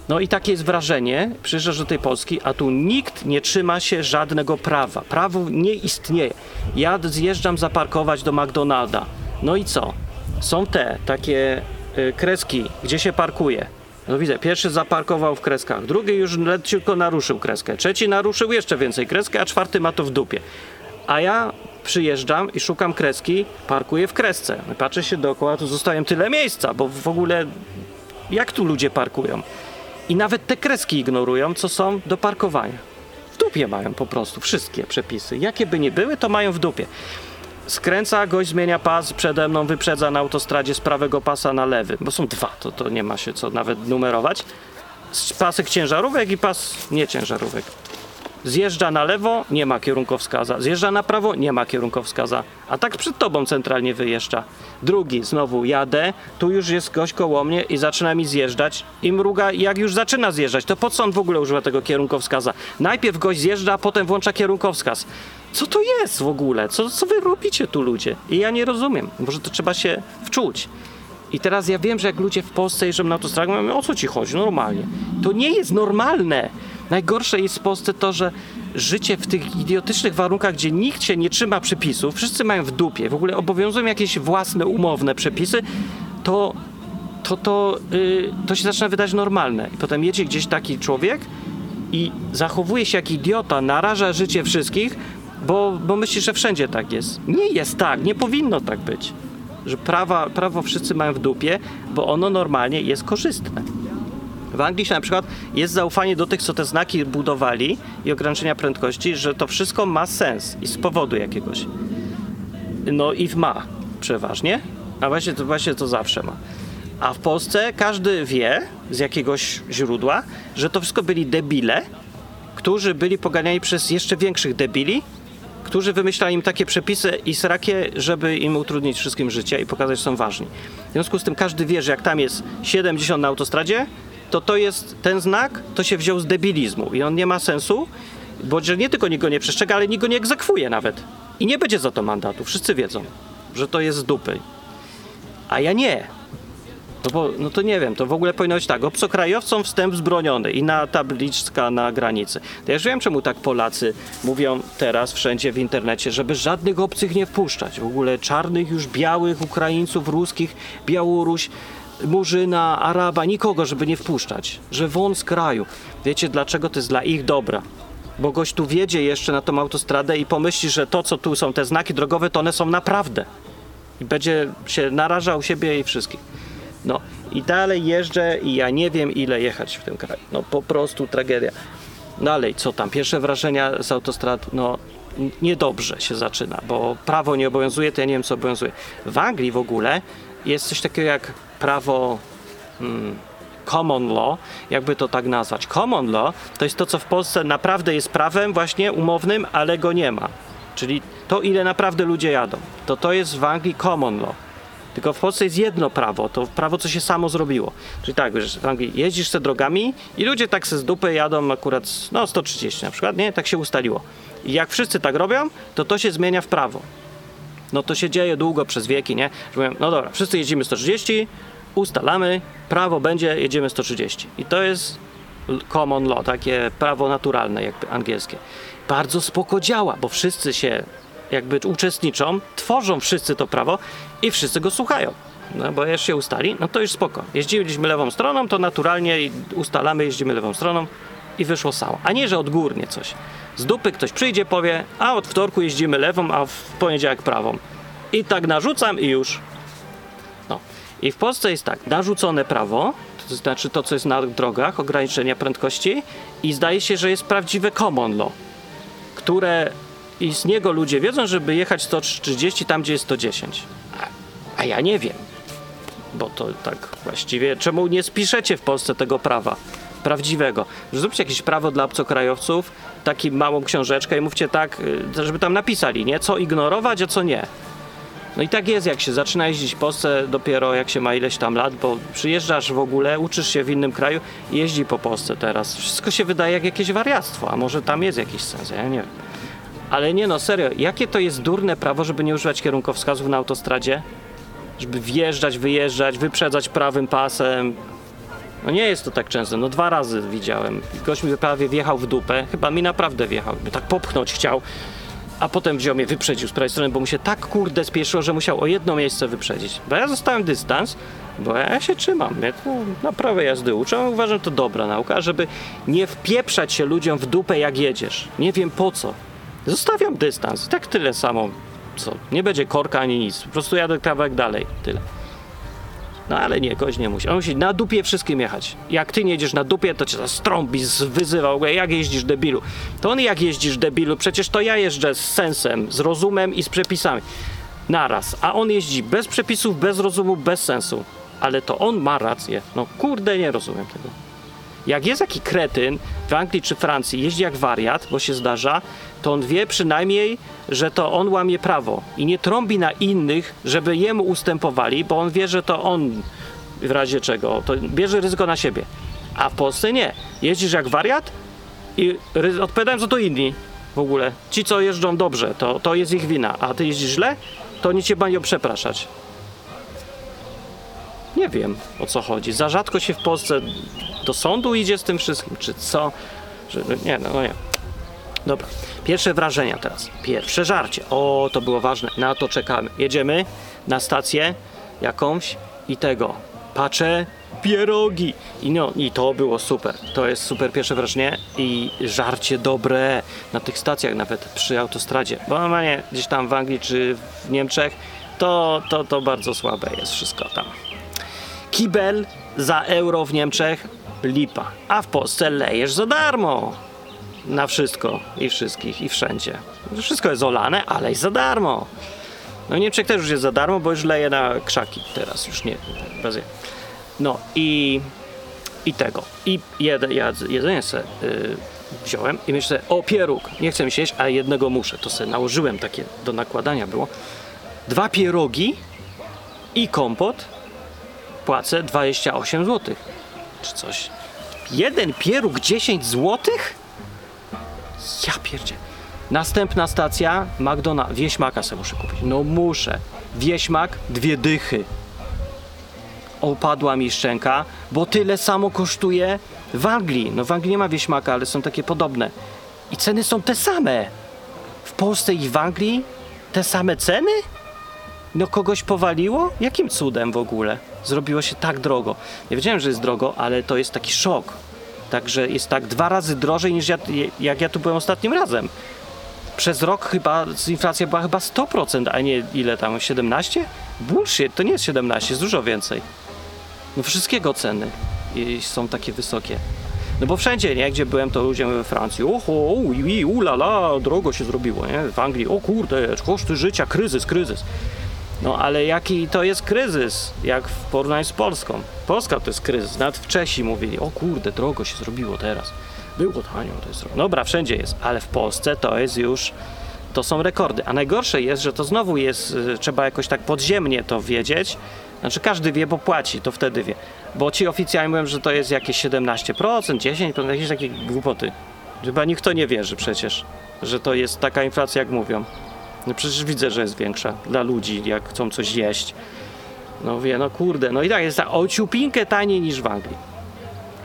[0.10, 4.04] No i takie jest wrażenie, przyjeżdżasz do tej Polski, a tu nikt nie trzyma się
[4.04, 5.02] żadnego prawa.
[5.02, 6.34] Prawo nie istnieje.
[6.76, 9.06] Ja zjeżdżam zaparkować do McDonalda.
[9.44, 9.94] No i co?
[10.40, 11.62] Są te takie
[11.98, 13.66] y, kreski, gdzie się parkuje.
[14.08, 19.08] No widzę, pierwszy zaparkował w kreskach, drugi już leciutko naruszył kreskę, trzeci naruszył jeszcze więcej
[19.08, 20.40] kreskę, a czwarty ma to w dupie.
[21.08, 21.54] A ja
[21.84, 24.62] przyjeżdżam i szukam kreski, parkuję w kresce.
[24.78, 27.46] Patrzę się dookoła, tu zostawiam tyle miejsca, bo w ogóle
[28.32, 29.42] jak tu ludzie parkują?
[30.10, 32.78] I nawet te kreski ignorują, co są do parkowania.
[33.34, 35.38] W dupie mają po prostu wszystkie przepisy.
[35.38, 36.86] Jakie by nie były, to mają w dupie.
[37.68, 42.12] Skręca, gość zmienia pas, przede mną wyprzedza na autostradzie z prawego pasa na lewy, bo
[42.12, 44.44] są dwa, to, to nie ma się co nawet numerować.
[45.40, 47.66] Pasek ciężarówek i pas nieciężarówek.
[48.44, 50.62] Zjeżdża na lewo, nie ma kierunkowskaza.
[50.62, 52.44] Zjeżdża na prawo, nie ma kierunkowskaza.
[52.70, 54.44] A tak przed tobą centralnie wyjeżdża.
[54.84, 59.52] Drugi, znowu jadę, tu już jest gość koło mnie i zaczyna mi zjeżdżać i mruga,
[59.52, 62.54] jak już zaczyna zjeżdżać, to po co on w ogóle używa tego kierunkowskaza?
[62.80, 65.06] Najpierw gość zjeżdża, a potem włącza kierunkowskaz.
[65.52, 66.70] Co to jest w ogóle?
[66.70, 68.16] Co, co wy robicie tu ludzie?
[68.30, 69.10] I ja nie rozumiem.
[69.20, 70.70] Może to trzeba się wczuć.
[71.32, 73.96] I teraz ja wiem, że jak ludzie w Polsce jeżdżą na autostradzie, mówią, o co
[73.96, 74.36] ci chodzi?
[74.36, 74.88] Normalnie.
[75.24, 76.50] To nie jest normalne.
[76.94, 78.32] Najgorsze jest w Polsce to, że
[78.76, 83.10] życie w tych idiotycznych warunkach, gdzie nikt się nie trzyma przepisów, wszyscy mają w dupie,
[83.10, 85.62] w ogóle obowiązują jakieś własne, umowne przepisy,
[86.24, 86.54] to
[87.24, 89.70] to, to, yy, to się zaczyna wydać normalne.
[89.74, 91.22] I potem jedzie gdzieś taki człowiek
[91.92, 94.96] i zachowuje się jak idiota, naraża życie wszystkich,
[95.48, 97.20] bo, bo myśli, że wszędzie tak jest.
[97.28, 99.14] Nie jest tak, nie powinno tak być.
[99.66, 101.60] Że prawa, prawo wszyscy mają w dupie,
[101.96, 103.83] bo ono normalnie jest korzystne.
[104.54, 109.16] W Anglii na przykład jest zaufanie do tych, co te znaki budowali i ograniczenia prędkości,
[109.16, 111.66] że to wszystko ma sens i z powodu jakiegoś.
[112.86, 113.66] No i ma
[114.02, 114.60] przeważnie,
[115.02, 116.34] a właśnie to, właśnie to zawsze ma.
[117.00, 118.62] A w Polsce każdy wie
[118.92, 120.24] z jakiegoś źródła,
[120.56, 121.82] że to wszystko byli debile,
[122.56, 125.02] którzy byli poganiani przez jeszcze większych debili,
[125.64, 130.04] którzy wymyślali im takie przepisy i srakie, żeby im utrudnić wszystkim życie i pokazać, że
[130.04, 130.48] są ważni.
[130.90, 133.86] W związku z tym każdy wie, że jak tam jest 70 na autostradzie,
[134.34, 137.88] to to jest, ten znak to się wziął z debilizmu i on nie ma sensu,
[138.44, 141.04] bo że nie tylko nikt go nie przestrzega, ale nikt go nie egzekwuje nawet.
[141.40, 142.44] I nie będzie za to mandatu.
[142.44, 143.04] Wszyscy wiedzą,
[143.56, 144.40] że to jest z dupy.
[145.50, 146.08] A ja nie.
[147.06, 150.52] No bo, no to nie wiem, to w ogóle powinno być tak, obcokrajowcom wstęp wzbroniony
[150.52, 152.40] i na tabliczka na granicy.
[152.40, 153.94] To ja już wiem, czemu tak Polacy
[154.24, 157.80] mówią teraz wszędzie w internecie, żeby żadnych obcych nie wpuszczać.
[157.80, 161.50] W ogóle czarnych, już białych, Ukraińców, ruskich, Białoruś,
[162.06, 164.60] Murzyna, Araba, nikogo, żeby nie wpuszczać.
[164.72, 165.66] Że won z kraju.
[166.06, 166.70] Wiecie dlaczego?
[166.70, 167.62] To jest dla ich dobra.
[168.20, 171.54] Bo gość tu wiedzie jeszcze na tą autostradę i pomyśli, że to, co tu są
[171.54, 173.26] te znaki drogowe, to one są naprawdę.
[174.02, 176.20] I będzie się narażał siebie i wszystkich.
[176.86, 177.00] No
[177.32, 180.22] i dalej jeżdżę i ja nie wiem ile jechać w tym kraju.
[180.32, 181.52] No po prostu tragedia.
[182.22, 182.90] Dalej, co tam?
[182.90, 184.78] Pierwsze wrażenia z autostrad, no
[185.42, 188.72] niedobrze się zaczyna, bo prawo nie obowiązuje, to ja nie wiem co obowiązuje.
[189.06, 190.02] W Anglii w ogóle
[190.46, 192.20] jest coś takiego jak prawo
[192.82, 193.16] mm,
[193.66, 195.68] common law, jakby to tak nazwać.
[195.68, 199.94] Common law to jest to, co w Polsce naprawdę jest prawem właśnie umownym, ale go
[199.94, 200.30] nie ma.
[200.76, 202.58] Czyli to, ile naprawdę ludzie jadą.
[202.86, 204.36] To to jest w Anglii common law.
[204.94, 207.72] Tylko w Polsce jest jedno prawo, to prawo, co się samo zrobiło.
[208.02, 211.52] Czyli tak, że w Anglii jeździsz se drogami i ludzie tak se z dupy jadą
[211.52, 213.34] akurat, no 130 na przykład, nie?
[213.34, 214.02] Tak się ustaliło.
[214.46, 216.82] I jak wszyscy tak robią, to to się zmienia w prawo.
[217.74, 219.30] No to się dzieje długo, przez wieki, nie?
[219.56, 221.28] Że mówią, no dobra, wszyscy jeździmy 130,
[221.76, 224.28] ustalamy, prawo będzie, jedziemy 130.
[224.38, 224.98] I to jest
[225.70, 228.38] common law, takie prawo naturalne jakby angielskie.
[228.88, 230.84] Bardzo spoko działa, bo wszyscy się
[231.32, 233.80] jakby uczestniczą, tworzą wszyscy to prawo
[234.22, 235.14] i wszyscy go słuchają.
[235.56, 237.24] No bo jak się ustali, no to już spoko.
[237.34, 239.18] Jeździliśmy lewą stroną, to naturalnie
[239.56, 240.88] ustalamy, jeździmy lewą stroną
[241.40, 242.00] i wyszło samo.
[242.04, 243.14] A nie, że odgórnie coś.
[243.58, 247.58] Z dupy ktoś przyjdzie, powie, a od wtorku jeździmy lewą, a w poniedziałek prawą.
[248.14, 249.40] I tak narzucam i już.
[250.50, 250.60] No.
[251.02, 252.94] I w Polsce jest tak, narzucone prawo,
[253.30, 256.04] to znaczy to, co jest na drogach, ograniczenia prędkości
[256.44, 258.32] i zdaje się, że jest prawdziwe common law,
[259.16, 259.72] które
[260.20, 263.64] i z niego ludzie wiedzą, żeby jechać 130 tam, gdzie jest 110.
[264.02, 264.08] A,
[264.62, 265.14] a ja nie wiem,
[266.14, 269.56] bo to tak właściwie, czemu nie spiszecie w Polsce tego prawa?
[270.04, 270.66] Prawdziwego.
[270.94, 272.72] Zróbcie jakieś prawo dla obcokrajowców,
[273.04, 274.80] taką małą książeczkę i mówcie tak,
[275.20, 276.20] y, żeby tam napisali, nie?
[276.20, 277.46] Co ignorować, a co nie.
[278.38, 281.38] No i tak jest, jak się zaczyna jeździć w Polsce dopiero jak się ma ileś
[281.38, 284.20] tam lat, bo przyjeżdżasz w ogóle, uczysz się w innym kraju
[284.52, 285.76] i jeździ po Polsce teraz.
[285.76, 289.08] Wszystko się wydaje jak jakieś wariactwo, a może tam jest jakiś sens, ja nie wiem.
[289.90, 294.02] Ale nie no, serio, jakie to jest durne prawo, żeby nie używać kierunkowskazów na autostradzie?
[294.80, 297.76] Żeby wjeżdżać, wyjeżdżać, wyprzedzać prawym pasem.
[298.66, 300.82] No nie jest to tak często, no dwa razy widziałem.
[301.06, 304.62] Gość mi prawie wjechał w dupę, chyba mi naprawdę wjechał, mnie tak popchnąć chciał
[305.40, 308.34] a potem wziął mnie, wyprzedził z prawej strony, bo mu się tak kurde spieszyło, że
[308.34, 309.82] musiał o jedno miejsce wyprzedzić.
[309.90, 310.98] Bo ja zostałem dystans,
[311.40, 312.70] bo ja się trzymam, ja to
[313.04, 315.48] na prawej jazdy uczę, uważam to dobra nauka, żeby
[315.88, 318.28] nie wpieprzać się ludziom w dupę jak jedziesz.
[318.40, 319.14] Nie wiem po co.
[319.68, 321.50] Zostawiam dystans, tak tyle samo,
[321.96, 325.00] co, nie będzie korka ani nic, po prostu jadę kawałek dalej, tyle.
[326.30, 327.30] No ale nie, gość nie musi.
[327.30, 328.76] On musi na dupie wszystkim jechać.
[328.90, 332.24] Jak ty nie jedziesz na dupie, to cię zastrąbi, z- wyzywa, w ogóle, jak jeździsz
[332.24, 332.62] debilu.
[333.02, 336.70] To on jak jeździsz debilu, przecież to ja jeżdżę z sensem, z rozumem i z
[336.70, 337.22] przepisami.
[337.90, 338.36] Naraz.
[338.42, 341.04] A on jeździ bez przepisów, bez rozumu, bez sensu.
[341.40, 342.62] Ale to on ma rację.
[342.76, 344.10] No kurde, nie rozumiem tego.
[344.88, 348.82] Jak jest jakiś kretyn w Anglii czy Francji, jeździ jak wariat, bo się zdarza,
[349.22, 350.38] to on wie przynajmniej,
[350.70, 355.30] że to on łamie prawo i nie trąbi na innych, żeby jemu ustępowali, bo on
[355.30, 356.22] wie, że to on
[356.82, 358.86] w razie czego, to bierze ryzyko na siebie.
[359.36, 360.14] A w Polsce nie.
[360.42, 361.32] Jeździsz jak wariat
[361.98, 362.18] i
[362.62, 363.54] odpowiadają za to inni
[363.96, 364.32] w ogóle.
[364.52, 367.36] Ci, co jeżdżą dobrze, to, to jest ich wina, a ty jeździsz źle,
[367.82, 369.08] to oni cię mają przepraszać.
[371.38, 372.52] Nie wiem o co chodzi.
[372.52, 373.62] Za rzadko się w Polsce
[374.26, 376.12] do sądu idzie z tym wszystkim, czy co?
[376.70, 377.54] Że, nie, no, no nie.
[378.48, 378.68] Dobra,
[379.04, 380.10] pierwsze wrażenia teraz.
[380.24, 381.04] Pierwsze żarcie.
[381.10, 382.10] O, to było ważne.
[382.18, 382.90] Na to czekamy.
[382.98, 383.46] Jedziemy
[383.88, 384.54] na stację
[385.02, 386.34] jakąś i tego.
[386.74, 387.26] Patrzę,
[387.62, 388.34] pierogi.
[388.62, 389.96] I no, i to było super.
[390.14, 395.40] To jest super pierwsze wrażenie i żarcie dobre na tych stacjach, nawet przy autostradzie.
[395.48, 397.94] Bo normalnie gdzieś tam w Anglii czy w Niemczech
[398.38, 400.66] to, to, to bardzo słabe jest wszystko tam.
[401.74, 402.26] Kibel
[402.58, 403.88] za euro w Niemczech
[404.24, 406.76] lipa, a w Polsce lejesz za darmo.
[407.46, 409.58] Na wszystko i wszystkich i wszędzie.
[410.02, 411.86] Wszystko jest olane, ale i za darmo.
[412.70, 415.64] No w Niemczech też już jest za darmo, bo już leje na krzaki teraz, już
[415.64, 415.78] nie.
[417.20, 418.02] No i,
[418.86, 419.24] i tego.
[419.46, 420.02] I jed,
[420.50, 421.58] jedzenie se y,
[422.06, 424.98] wziąłem i myślę, o pieróg, nie chcę mi się jeść, a jednego muszę.
[424.98, 427.08] To sobie nałożyłem takie do nakładania było.
[427.88, 428.76] Dwa pierogi
[429.76, 430.46] i kompot
[431.46, 432.96] płacę 28 zł.
[433.62, 434.10] Czy coś.
[434.72, 436.74] jeden pieróg 10 złotych?
[438.28, 438.76] Ja pierdzie.
[439.32, 441.14] Następna stacja, McDonald's.
[441.14, 442.20] Wieśmaka sobie muszę kupić.
[442.22, 443.00] No muszę.
[443.36, 444.84] Wieśmak, dwie dychy.
[446.42, 449.40] Opadła mi szczęka, bo tyle samo kosztuje
[449.74, 450.32] w Anglii.
[450.36, 452.30] No w Anglii nie ma wieśmaka, ale są takie podobne.
[452.92, 454.06] I ceny są te same.
[454.84, 456.04] W Polsce i w Anglii
[456.54, 457.32] te same ceny?
[458.36, 459.52] No kogoś powaliło?
[459.60, 460.78] Jakim cudem w ogóle?
[461.06, 462.16] Zrobiło się tak drogo.
[462.52, 464.54] Nie wiedziałem, że jest drogo, ale to jest taki szok.
[465.10, 466.98] Także jest tak dwa razy drożej niż ja,
[467.40, 468.70] jak ja tu byłem ostatnim razem.
[469.58, 473.66] Przez rok chyba inflacja była chyba 100%, a nie ile tam, 17?
[474.00, 476.02] Bullshit, to nie jest 17, jest dużo więcej.
[476.98, 477.88] No wszystkiego ceny
[478.62, 479.60] są takie wysokie.
[480.22, 480.92] No bo wszędzie, nie?
[480.92, 485.12] Gdzie byłem, to ludzie we Francji, oho, ui, ulala, drogo się zrobiło, nie?
[485.12, 487.64] W Anglii, o kurde, koszty życia, kryzys, kryzys.
[488.42, 491.82] No ale jaki to jest kryzys, jak w porównaniu z Polską?
[492.08, 492.98] Polska to jest kryzys.
[492.98, 495.74] Nawet Czesi mówili, o kurde, drogo się zrobiło teraz.
[496.18, 497.16] Było tanio, to jest drogo.
[497.18, 499.52] Dobra, wszędzie jest, ale w Polsce to jest już,
[500.14, 500.86] to są rekordy.
[500.86, 504.78] A najgorsze jest, że to znowu jest, y, trzeba jakoś tak podziemnie to wiedzieć.
[505.20, 506.96] Znaczy każdy wie, bo płaci, to wtedy wie.
[507.36, 511.52] Bo ci oficjalnie mówią, że to jest jakieś 17%, 10%, jakieś takie głupoty.
[512.04, 513.46] Chyba nikt to nie wierzy przecież,
[513.82, 515.44] że to jest taka inflacja, jak mówią.
[516.08, 519.14] No przecież widzę, że jest większa dla ludzi, jak chcą coś jeść.
[520.04, 523.18] No wie, no kurde, no i tak jest o ciupinkę taniej niż w Anglii.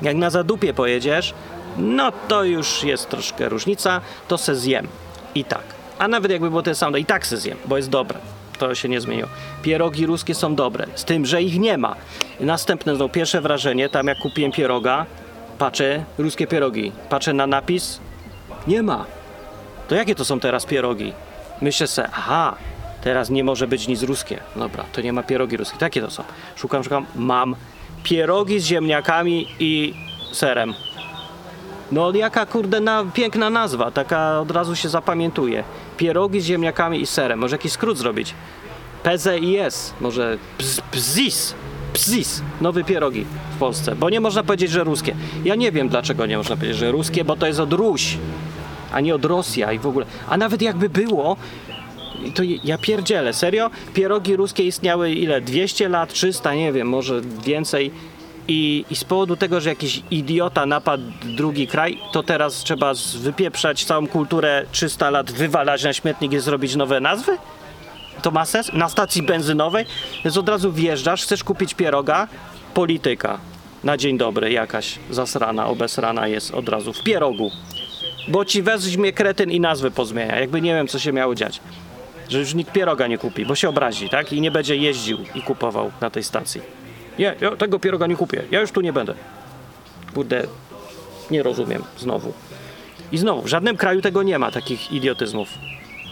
[0.03, 1.35] Jak na zadupie pojedziesz,
[1.79, 4.89] no to już jest troszkę różnica, to se zjem.
[5.35, 5.63] I tak.
[5.99, 8.19] A nawet jakby było te same, i tak se zjem, bo jest dobre.
[8.59, 9.29] To się nie zmieniło.
[9.63, 11.97] Pierogi ruskie są dobre, z tym, że ich nie ma.
[12.41, 15.07] Następne, no pierwsze wrażenie, tam jak kupiłem pieroga,
[15.59, 18.01] patrzę, ruskie pierogi, patrzę na napis,
[18.67, 19.05] nie ma.
[19.89, 21.13] To jakie to są teraz pierogi?
[21.63, 22.57] Myślę se, aha,
[23.01, 24.41] teraz nie może być nic ruskie.
[24.57, 25.79] Dobra, to nie ma pierogi ruskie.
[25.79, 26.25] Takie to są.
[26.57, 27.57] Szukam, szukam, mam
[28.03, 29.95] pierogi z ziemniakami i
[30.33, 30.75] serem.
[31.93, 35.65] No jaka kurde na, piękna nazwa, taka od razu się zapamiętuje.
[35.97, 37.39] Pierogi z ziemniakami i serem.
[37.39, 38.35] Może jakiś skrót zrobić?
[39.03, 41.55] PZIS, może bz, BZIS.
[41.95, 45.17] BZIS, nowe pierogi w Polsce, bo nie można powiedzieć, że ruskie.
[45.45, 48.19] Ja nie wiem dlaczego nie można powiedzieć, że ruskie, bo to jest od Ruś,
[48.93, 50.07] a nie od Rosja i w ogóle.
[50.29, 51.37] A nawet jakby było,
[52.35, 53.71] to ja pierdzielę, serio?
[53.95, 55.41] Pierogi ruskie istniały ile?
[55.41, 57.91] 200 lat, 300, nie wiem, może więcej.
[58.49, 63.85] I, I z powodu tego, że jakiś idiota napadł drugi kraj, to teraz trzeba wypieprzać
[63.85, 67.39] całą kulturę 300 lat, wywalać na śmietnik i zrobić nowe nazwy?
[68.23, 68.73] To ma sens?
[68.73, 69.87] Na stacji benzynowej?
[70.25, 72.29] Więc od razu wjeżdżasz, chcesz kupić pieroga,
[72.75, 73.39] polityka.
[73.85, 77.51] Na dzień dobry jakaś zasrana, obesrana jest od razu w pierogu.
[78.29, 80.41] Bo ci weźmie kretyn i nazwy pozmienia.
[80.41, 81.61] Jakby nie wiem, co się miało dziać.
[82.29, 84.33] Że już nikt pieroga nie kupi, bo się obrazi, tak?
[84.33, 86.61] I nie będzie jeździł i kupował na tej stacji.
[87.19, 88.43] Nie, ja tego pieroga nie kupię.
[88.51, 89.15] Ja już tu nie będę.
[90.15, 90.43] Kurde,
[91.31, 92.33] nie rozumiem znowu.
[93.13, 95.49] I znowu, w żadnym kraju tego nie ma, takich idiotyzmów.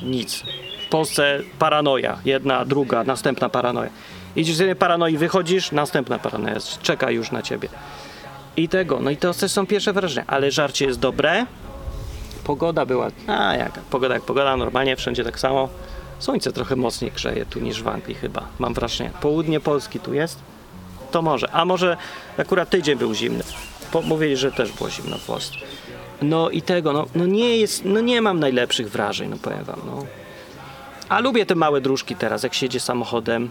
[0.02, 0.42] Nic.
[0.86, 2.18] W Polsce paranoja.
[2.24, 3.90] Jedna, druga, następna paranoja.
[4.36, 7.68] Idziesz z jednej paranoi, wychodzisz, następna paranoja czeka już na ciebie.
[8.56, 10.24] I tego, no i to też są pierwsze wrażenia.
[10.26, 11.46] Ale żarcie jest dobre.
[12.46, 15.68] Pogoda była, a jaka, pogoda jak pogoda, normalnie wszędzie tak samo.
[16.18, 19.10] Słońce trochę mocniej grzeje tu niż w Anglii chyba, mam wrażenie.
[19.20, 20.38] Południe Polski tu jest,
[21.10, 21.50] to może.
[21.50, 21.96] A może
[22.38, 23.44] akurat tydzień był zimny.
[23.92, 25.56] Po, mówili, że też było zimno w Polsce.
[26.22, 29.80] No i tego, no, no nie jest, no nie mam najlepszych wrażeń, no powiem wam,
[29.86, 30.06] no.
[31.08, 33.50] A lubię te małe dróżki teraz, jak się jedzie samochodem,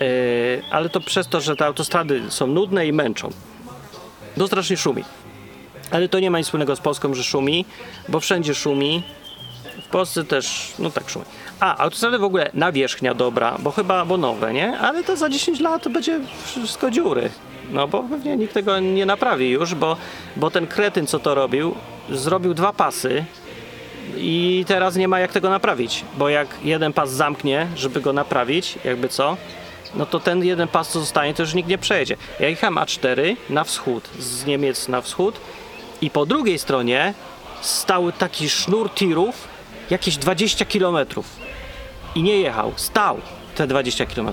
[0.00, 3.30] yy, ale to przez to, że te autostrady są nudne i męczą.
[4.38, 5.04] To strasznie szumi.
[5.90, 7.64] Ale to nie ma nic wspólnego z Polską, że szumi,
[8.08, 9.02] bo wszędzie szumi.
[9.82, 11.24] W Polsce też, no tak szumi.
[11.60, 14.78] A, autostrady w ogóle nawierzchnia dobra, bo chyba, bo nowe, nie?
[14.78, 17.30] Ale to za 10 lat będzie wszystko dziury.
[17.70, 19.96] No bo pewnie nikt tego nie naprawi już, bo,
[20.36, 21.74] bo ten kretyn, co to robił,
[22.10, 23.24] zrobił dwa pasy
[24.16, 28.78] i teraz nie ma jak tego naprawić, bo jak jeden pas zamknie, żeby go naprawić,
[28.84, 29.36] jakby co,
[29.94, 32.16] no to ten jeden pas, co zostanie, to już nikt nie przejedzie.
[32.40, 35.40] Ja jechałem A4 na wschód, z Niemiec na wschód
[36.00, 37.14] i po drugiej stronie
[37.60, 39.48] stał taki sznur tirów,
[39.90, 41.26] jakieś 20 kilometrów
[42.14, 43.20] i nie jechał, stał
[43.54, 44.30] te 20 km.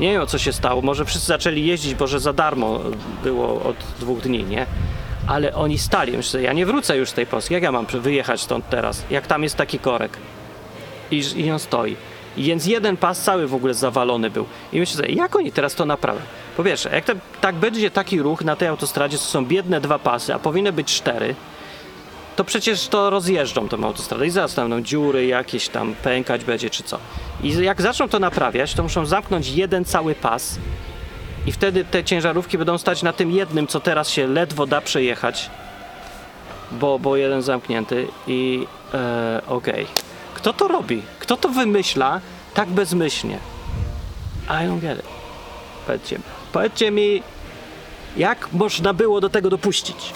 [0.00, 0.82] Nie wiem, co się stało.
[0.82, 2.80] Może wszyscy zaczęli jeździć, bo że za darmo
[3.22, 4.66] było od dwóch dni, nie?
[5.26, 6.16] Ale oni stali.
[6.16, 7.54] Myślę, ja nie wrócę już z tej Polski.
[7.54, 9.04] Jak ja mam wyjechać stąd teraz?
[9.10, 10.16] Jak tam jest taki korek?
[11.10, 11.96] I, i on stoi.
[12.36, 14.46] Więc jeden pas cały w ogóle zawalony był.
[14.72, 16.20] I myślę, jak oni teraz to naprawią?
[16.56, 19.98] Po pierwsze, jak to, tak będzie taki ruch na tej autostradzie, to są biedne dwa
[19.98, 21.34] pasy, a powinny być cztery,
[22.36, 26.82] to przecież to rozjeżdżą tą autostradę i zaraz tam dziury jakieś tam pękać będzie czy
[26.82, 26.98] co.
[27.42, 30.58] I jak zaczną to naprawiać, to muszą zamknąć jeden cały pas
[31.46, 35.50] I wtedy te ciężarówki będą stać na tym jednym, co teraz się ledwo da przejechać,
[36.72, 39.86] bo, bo jeden zamknięty i e, okej.
[40.34, 41.02] Kto to robi?
[41.18, 42.20] Kto to wymyśla
[42.54, 43.38] tak bezmyślnie?
[44.48, 45.04] I don't get it.
[45.90, 46.22] Powiedzcie, mi.
[46.52, 47.22] powiedzcie mi,
[48.16, 50.12] jak można było do tego dopuścić?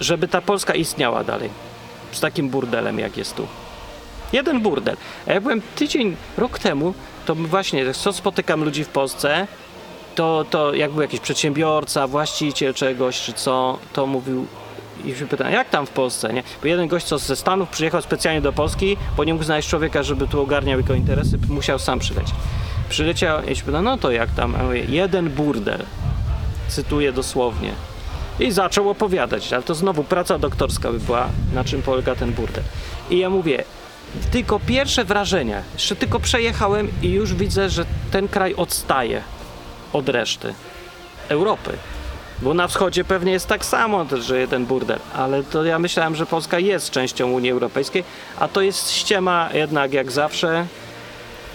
[0.00, 1.50] Żeby ta Polska istniała dalej.
[2.12, 3.46] Z takim burdelem, jak jest tu.
[4.32, 4.96] Jeden burdel.
[5.26, 6.94] A ja byłem tydzień, rok temu,
[7.26, 9.46] to właśnie, co spotykam ludzi w Polsce,
[10.14, 14.46] to, to jak był jakiś przedsiębiorca, właściciel czegoś, czy co, to mówił
[15.04, 16.42] i się pytałem, jak tam w Polsce, nie?
[16.62, 20.02] Bo jeden gość, co ze Stanów przyjechał specjalnie do Polski, bo nie mógł znaleźć człowieka,
[20.02, 22.34] żeby tu ogarniał jego interesy, musiał sam przylecieć.
[22.90, 24.56] Przyleciał i się pytał, no to jak tam?
[24.64, 25.84] Mówię, jeden burdel.
[26.68, 27.72] Cytuję dosłownie.
[28.40, 32.64] I zaczął opowiadać, ale to znowu praca doktorska by była, na czym polega ten burdel.
[33.10, 33.64] I ja mówię,
[34.30, 39.22] tylko pierwsze wrażenia, jeszcze tylko przejechałem i już widzę, że ten kraj odstaje
[39.92, 40.54] od reszty
[41.28, 41.70] Europy.
[42.42, 46.26] Bo na wschodzie pewnie jest tak samo, że jeden burdel, ale to ja myślałem, że
[46.26, 48.04] Polska jest częścią Unii Europejskiej,
[48.38, 50.66] a to jest ściema jednak jak zawsze,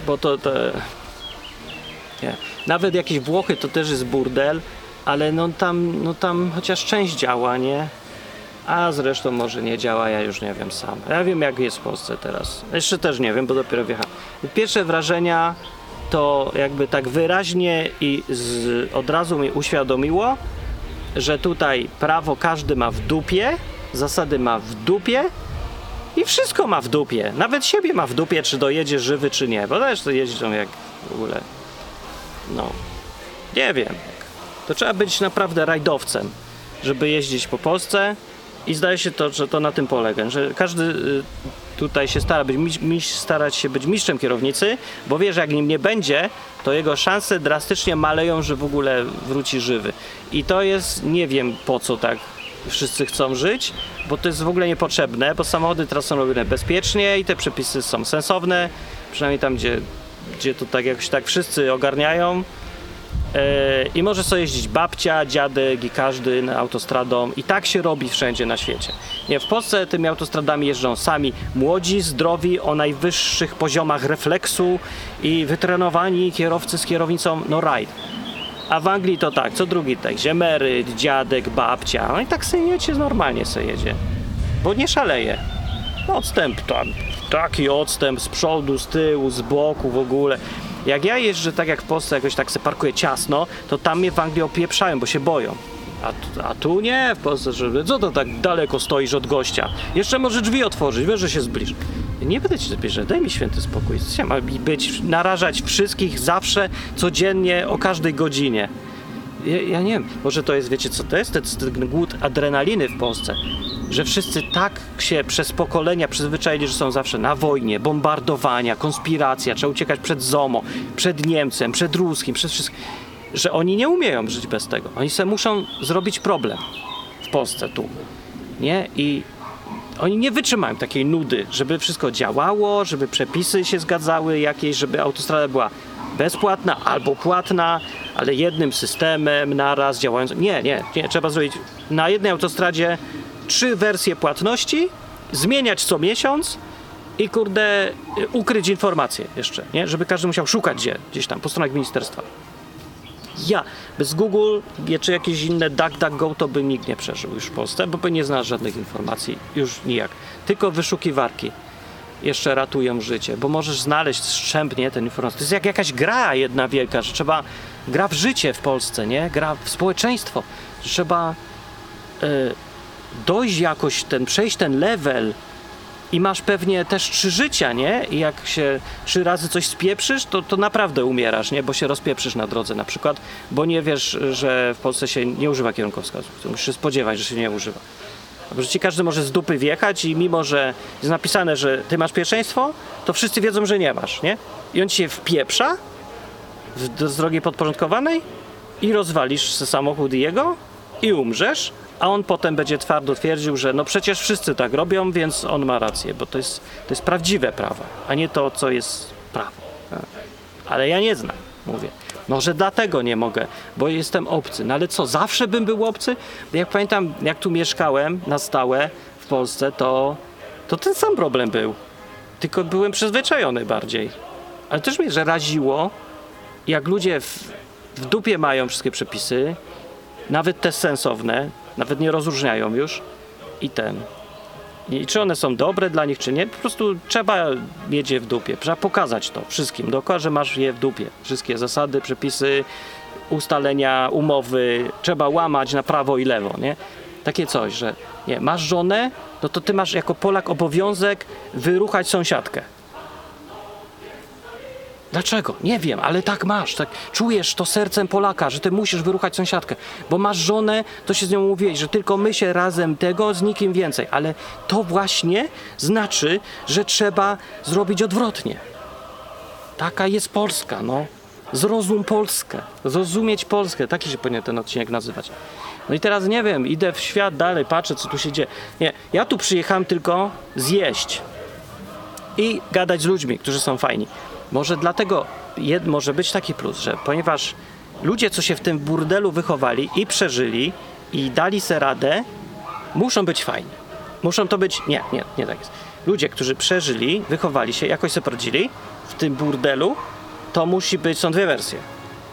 [0.06, 0.50] bo to, to
[2.22, 2.36] nie.
[2.66, 4.60] Nawet jakieś Włochy to też jest burdel,
[5.04, 7.88] ale no tam, no tam chociaż część działa, nie?
[8.66, 11.00] A zresztą może nie działa, ja już nie wiem sam.
[11.08, 12.64] Ja wiem jak jest w Polsce teraz.
[12.72, 14.10] Jeszcze też nie wiem, bo dopiero wjechałem.
[14.54, 15.54] Pierwsze wrażenia
[16.10, 20.36] to jakby tak wyraźnie i z, od razu mi uświadomiło,
[21.16, 23.56] że tutaj prawo każdy ma w dupie,
[23.92, 25.24] zasady ma w dupie
[26.16, 27.32] i wszystko ma w dupie.
[27.36, 29.68] Nawet siebie ma w dupie, czy dojedzie żywy, czy nie.
[29.68, 30.68] Bo też to jeźdzą jak
[31.10, 31.40] w ogóle.
[32.50, 32.70] No,
[33.56, 33.94] nie wiem.
[34.68, 36.30] To trzeba być naprawdę rajdowcem,
[36.84, 38.16] żeby jeździć po Polsce
[38.66, 41.22] i zdaje się to, że to na tym polega, że każdy y,
[41.76, 45.68] tutaj się stara być, miś, starać się być mistrzem kierownicy, bo wie, że jak nim
[45.68, 46.30] nie będzie,
[46.64, 49.92] to jego szanse drastycznie maleją, że w ogóle wróci żywy.
[50.32, 52.18] I to jest, nie wiem po co tak
[52.68, 53.72] wszyscy chcą żyć,
[54.08, 57.82] bo to jest w ogóle niepotrzebne, bo samochody teraz są robione bezpiecznie i te przepisy
[57.82, 58.68] są sensowne,
[59.12, 59.80] przynajmniej tam, gdzie,
[60.38, 62.42] gdzie to tak jakoś tak wszyscy ogarniają.
[63.34, 67.32] E, I może sobie jeździć babcia, dziadek i każdy autostradą.
[67.36, 68.92] I tak się robi wszędzie na świecie.
[69.28, 74.78] Nie, w Polsce tymi autostradami jeżdżą sami młodzi, zdrowi, o najwyższych poziomach refleksu
[75.22, 77.92] i wytrenowani kierowcy z kierownicą no ride.
[78.68, 82.08] A w Anglii to tak, co drugi tak, emeryt, dziadek, babcia.
[82.12, 83.94] No i tak sobie jedzie, normalnie sobie jedzie.
[84.64, 85.38] Bo nie szaleje.
[86.08, 86.86] Odstęp tam,
[87.36, 90.38] taki odstęp z przodu, z tyłu, z boku w ogóle.
[90.86, 94.10] Jak ja jeżdżę tak jak w Polsce, jakoś tak se parkuję ciasno, to tam mnie
[94.10, 95.54] w Anglii opieprzają, bo się boją.
[96.02, 96.12] A,
[96.48, 99.68] a tu nie, w Polsce, że co to tak daleko stoisz od gościa?
[99.94, 101.74] Jeszcze może drzwi otworzyć, wiesz, że się zbliż.
[102.22, 103.98] Nie będę ci zbliżać, daj mi święty spokój.
[104.42, 108.68] Mi być, narażać wszystkich zawsze, codziennie, o każdej godzinie.
[109.46, 111.32] Ja, ja nie wiem, może to jest, wiecie co to jest?
[111.58, 113.34] Ten głód adrenaliny w Polsce.
[113.90, 119.70] Że wszyscy tak się przez pokolenia przyzwyczaili, że są zawsze na wojnie, bombardowania, konspiracja, trzeba
[119.70, 120.62] uciekać przed ZOMO,
[120.96, 122.78] przed Niemcem, przed Ruskim, przed wszystkim,
[123.34, 124.90] że oni nie umieją żyć bez tego.
[124.96, 126.58] Oni sobie muszą zrobić problem
[127.22, 127.88] w Polsce tu.
[128.60, 128.88] Nie?
[128.96, 129.22] I
[129.98, 135.48] oni nie wytrzymają takiej nudy, żeby wszystko działało, żeby przepisy się zgadzały jakieś, żeby autostrada
[135.48, 135.70] była
[136.18, 137.80] bezpłatna albo płatna,
[138.14, 140.40] ale jednym systemem naraz działającym.
[140.40, 141.08] Nie, nie, nie.
[141.08, 141.52] Trzeba zrobić
[141.90, 142.98] na jednej autostradzie
[143.46, 144.88] trzy wersje płatności,
[145.32, 146.58] zmieniać co miesiąc
[147.18, 147.92] i kurde
[148.32, 149.88] ukryć informacje jeszcze, nie?
[149.88, 152.22] Żeby każdy musiał szukać gdzie, gdzieś tam po stronach ministerstwa.
[153.48, 153.64] Ja,
[153.98, 154.60] bez Google
[155.00, 158.24] czy jakieś inne DuckDuckGo to by nikt nie przeżył już w Polsce, bo by nie
[158.24, 160.10] znalazł żadnych informacji, już nijak.
[160.46, 161.52] Tylko wyszukiwarki
[162.22, 165.38] jeszcze ratują życie, bo możesz znaleźć strzępnie ten informację.
[165.38, 167.42] To jest jak jakaś gra jedna wielka, że trzeba,
[167.88, 169.30] gra w życie w Polsce, nie?
[169.30, 170.42] Gra w społeczeństwo,
[170.82, 171.34] że trzeba
[172.22, 172.26] e,
[173.26, 175.34] dojść jakoś, ten, przejść ten level
[176.12, 178.06] i masz pewnie też trzy życia, nie?
[178.10, 181.62] I jak się trzy razy coś spieprzysz, to, to naprawdę umierasz, nie?
[181.62, 185.50] Bo się rozpieprzysz na drodze na przykład, bo nie wiesz, że w Polsce się nie
[185.50, 186.40] używa kierunkowskazów.
[186.42, 187.80] To musisz się spodziewać, że się nie używa.
[188.58, 192.12] Że ci każdy może z dupy wjechać i mimo, że jest napisane, że ty masz
[192.12, 192.72] pierwszeństwo,
[193.04, 194.38] to wszyscy wiedzą, że nie masz, nie?
[194.74, 195.76] I on ci się wpieprza
[196.76, 198.22] w, z drogi podporządkowanej
[198.82, 200.56] i rozwalisz samochód jego
[201.02, 205.44] i umrzesz, a on potem będzie twardo twierdził, że no przecież wszyscy tak robią, więc
[205.44, 209.10] on ma rację, bo to jest, to jest prawdziwe prawo, a nie to, co jest
[209.32, 209.50] prawo.
[210.68, 211.36] Ale ja nie znam,
[211.66, 211.88] mówię.
[212.28, 213.46] Może dlatego nie mogę,
[213.76, 214.64] bo jestem obcy.
[214.64, 216.16] No ale co, zawsze bym był obcy?
[216.52, 220.16] Jak pamiętam, jak tu mieszkałem na stałe w Polsce, to,
[220.68, 221.74] to ten sam problem był.
[222.40, 224.10] Tylko byłem przyzwyczajony bardziej.
[224.70, 225.90] Ale też mnie, że raziło,
[226.66, 227.52] jak ludzie w,
[227.96, 229.56] w dupie mają wszystkie przepisy,
[230.30, 233.02] nawet te sensowne, nawet nie rozróżniają już
[233.60, 234.00] i ten.
[234.90, 237.46] I czy one są dobre dla nich, czy nie, po prostu trzeba
[237.90, 238.56] mieć je w dupie.
[238.56, 241.06] Trzeba pokazać to wszystkim dookoła, że masz je w dupie.
[241.22, 242.64] Wszystkie zasady, przepisy,
[243.30, 246.76] ustalenia, umowy trzeba łamać na prawo i lewo, nie?
[247.24, 247.94] Takie coś, że
[248.28, 249.10] nie, masz żonę,
[249.42, 252.62] no to ty masz jako Polak obowiązek wyruchać sąsiadkę.
[255.16, 255.54] Dlaczego?
[255.64, 259.76] Nie wiem, ale tak masz, tak czujesz to sercem Polaka, że ty musisz wyruchać sąsiadkę,
[260.10, 263.42] bo masz żonę, to się z nią mówiłeś, że tylko my się razem tego, z
[263.42, 264.34] nikim więcej, ale
[264.68, 265.48] to właśnie
[265.78, 268.56] znaczy, że trzeba zrobić odwrotnie.
[269.76, 271.06] Taka jest Polska, no.
[271.52, 275.30] Zrozum Polskę, zrozumieć Polskę, taki się powinien ten odcinek nazywać.
[275.88, 278.48] No i teraz nie wiem, idę w świat dalej, patrzę co tu się dzieje.
[278.80, 281.22] Nie, ja tu przyjechałem tylko zjeść
[282.38, 284.06] i gadać z ludźmi, którzy są fajni.
[284.52, 285.26] Może dlatego
[285.56, 287.54] jed, może być taki plus, że ponieważ
[288.02, 290.72] ludzie, co się w tym burdelu wychowali i przeżyli
[291.12, 292.24] i dali se radę,
[292.94, 293.70] muszą być fajni.
[294.22, 294.82] Muszą to być.
[294.88, 295.70] Nie, nie, nie tak jest.
[296.06, 298.70] Ludzie, którzy przeżyli, wychowali się, jakoś sobie poradzili
[299.08, 299.96] w tym burdelu,
[300.52, 301.78] to musi być, są dwie wersje.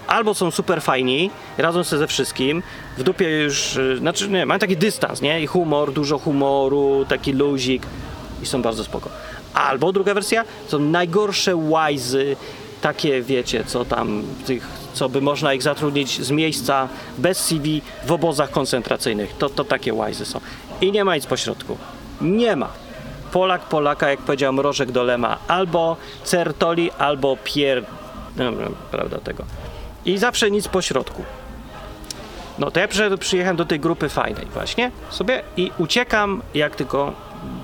[0.08, 2.64] Albo są super fajni, radzą sobie ze wszystkim,
[2.98, 5.42] w dupie już, y, znaczy nie, mają taki dystans, nie?
[5.42, 7.84] I humor, dużo humoru, taki luzik
[8.44, 9.10] i są bardzo spoko.
[9.54, 12.36] Albo druga wersja, są najgorsze łajzy,
[12.82, 16.88] takie wiecie, co tam, tych, co by można ich zatrudnić z miejsca,
[17.18, 19.38] bez CV, w obozach koncentracyjnych.
[19.38, 20.40] To, to takie łajzy są.
[20.82, 21.78] I nie ma nic pośrodku.
[22.22, 22.70] Nie ma.
[23.32, 27.84] Polak Polaka, jak powiedział Mrożek Dolema, albo certoli, albo pier...
[28.38, 29.44] No, no, prawda tego.
[30.06, 31.24] I zawsze nic pośrodku.
[32.60, 37.14] No to ja przy- przyjechałem do tej grupy fajnej właśnie sobie i uciekam jak tylko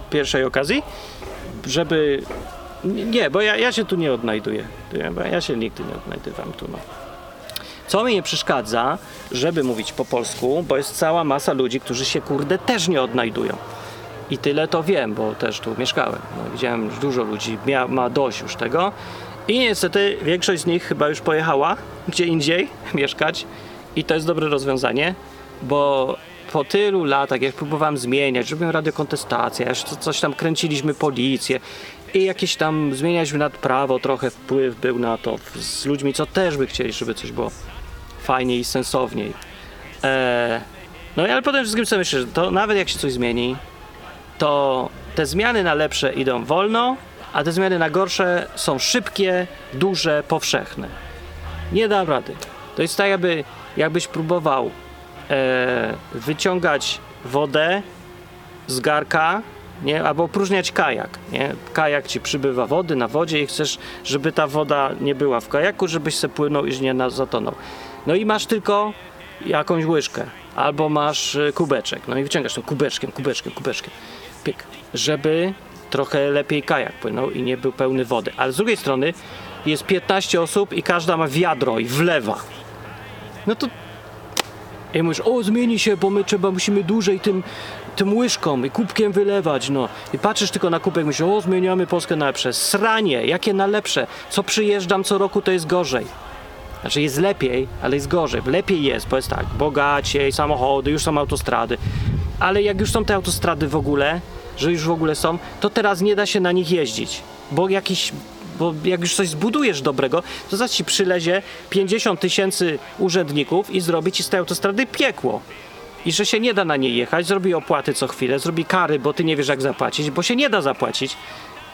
[0.09, 0.83] pierwszej okazji.
[2.83, 4.63] Nie, bo ja, ja się tu nie odnajduję.
[5.31, 6.77] Ja- się nigdy nie odnajdywam tu, no.
[7.87, 8.97] Co mi nie przeszkadza,
[9.31, 13.55] żeby mówić po polsku, bo jest cała masa ludzi, którzy się kurde też nie odnajdują.
[14.29, 16.19] I tyle to wiem, bo też tu mieszkałem.
[16.37, 18.91] No, widziałem dużo ludzi, mia, ma dość już tego.
[19.47, 21.75] I niestety większość z nich chyba już pojechała
[22.07, 23.45] gdzie indziej mieszkać.
[23.95, 25.15] I to jest dobre rozwiązanie,
[25.61, 26.15] bo
[26.51, 31.59] po tylu latach, jak próbowałem zmieniać, robiłem radiokontestację, jeszcze coś tam kręciliśmy policję
[32.13, 36.57] i jakieś tam zmienialiśmy nad prawo, trochę wpływ był na to z ludźmi, co też
[36.57, 37.51] by chcieli, żeby coś było
[38.23, 39.33] fajniej i sensowniej.
[40.03, 40.61] Eee,
[41.17, 43.55] no ale potem wszystkim sobie myślę, że to nawet jak się coś zmieni,
[44.37, 46.97] to te zmiany na lepsze idą wolno,
[47.33, 50.87] a te zmiany na gorsze są szybkie, duże, powszechne.
[51.71, 52.35] Nie dam rady.
[52.75, 53.43] To jest tak, jakby,
[53.77, 54.71] jakbyś próbował
[56.13, 57.81] wyciągać wodę
[58.67, 59.41] z garka,
[59.83, 60.03] nie?
[60.03, 61.19] albo opróżniać kajak.
[61.31, 61.55] Nie?
[61.73, 65.87] Kajak ci przybywa wody na wodzie i chcesz, żeby ta woda nie była w kajaku,
[65.87, 67.55] żebyś se płynął i nie zatonął.
[68.07, 68.93] No i masz tylko
[69.45, 70.25] jakąś łyżkę,
[70.55, 72.01] albo masz y, kubeczek.
[72.07, 73.91] No i wyciągasz tym kubeczkiem, kubeczkiem, kubeczkiem.
[74.43, 74.63] Pyk.
[74.93, 75.53] Żeby
[75.89, 78.31] trochę lepiej kajak płynął i nie był pełny wody.
[78.37, 79.13] Ale z drugiej strony
[79.65, 82.39] jest 15 osób i każda ma wiadro i wlewa.
[83.47, 83.67] No to
[84.93, 87.43] i mówisz, o zmieni się, bo my trzeba, musimy dłużej tym,
[87.95, 89.89] tym łyżką i kubkiem wylewać, no.
[90.13, 92.53] I patrzysz tylko na kubek, myślisz, o zmieniamy Polskę na lepsze.
[92.53, 94.07] Sranie, jakie na lepsze?
[94.29, 96.05] Co przyjeżdżam co roku, to jest gorzej.
[96.81, 98.41] Znaczy jest lepiej, ale jest gorzej.
[98.45, 101.77] Lepiej jest, bo jest tak, bogaciej, samochody, już są autostrady.
[102.39, 104.21] Ale jak już są te autostrady w ogóle,
[104.57, 107.21] że już w ogóle są, to teraz nie da się na nich jeździć.
[107.51, 108.11] Bo jakiś,
[108.59, 114.11] bo jak już coś zbudujesz dobrego, to zaraz ci przylezie 50 tysięcy urzędników i zrobi
[114.11, 115.41] ci z tej autostrady piekło.
[116.05, 119.13] I że się nie da na niej jechać, zrobi opłaty co chwilę, zrobi kary, bo
[119.13, 121.17] ty nie wiesz jak zapłacić, bo się nie da zapłacić.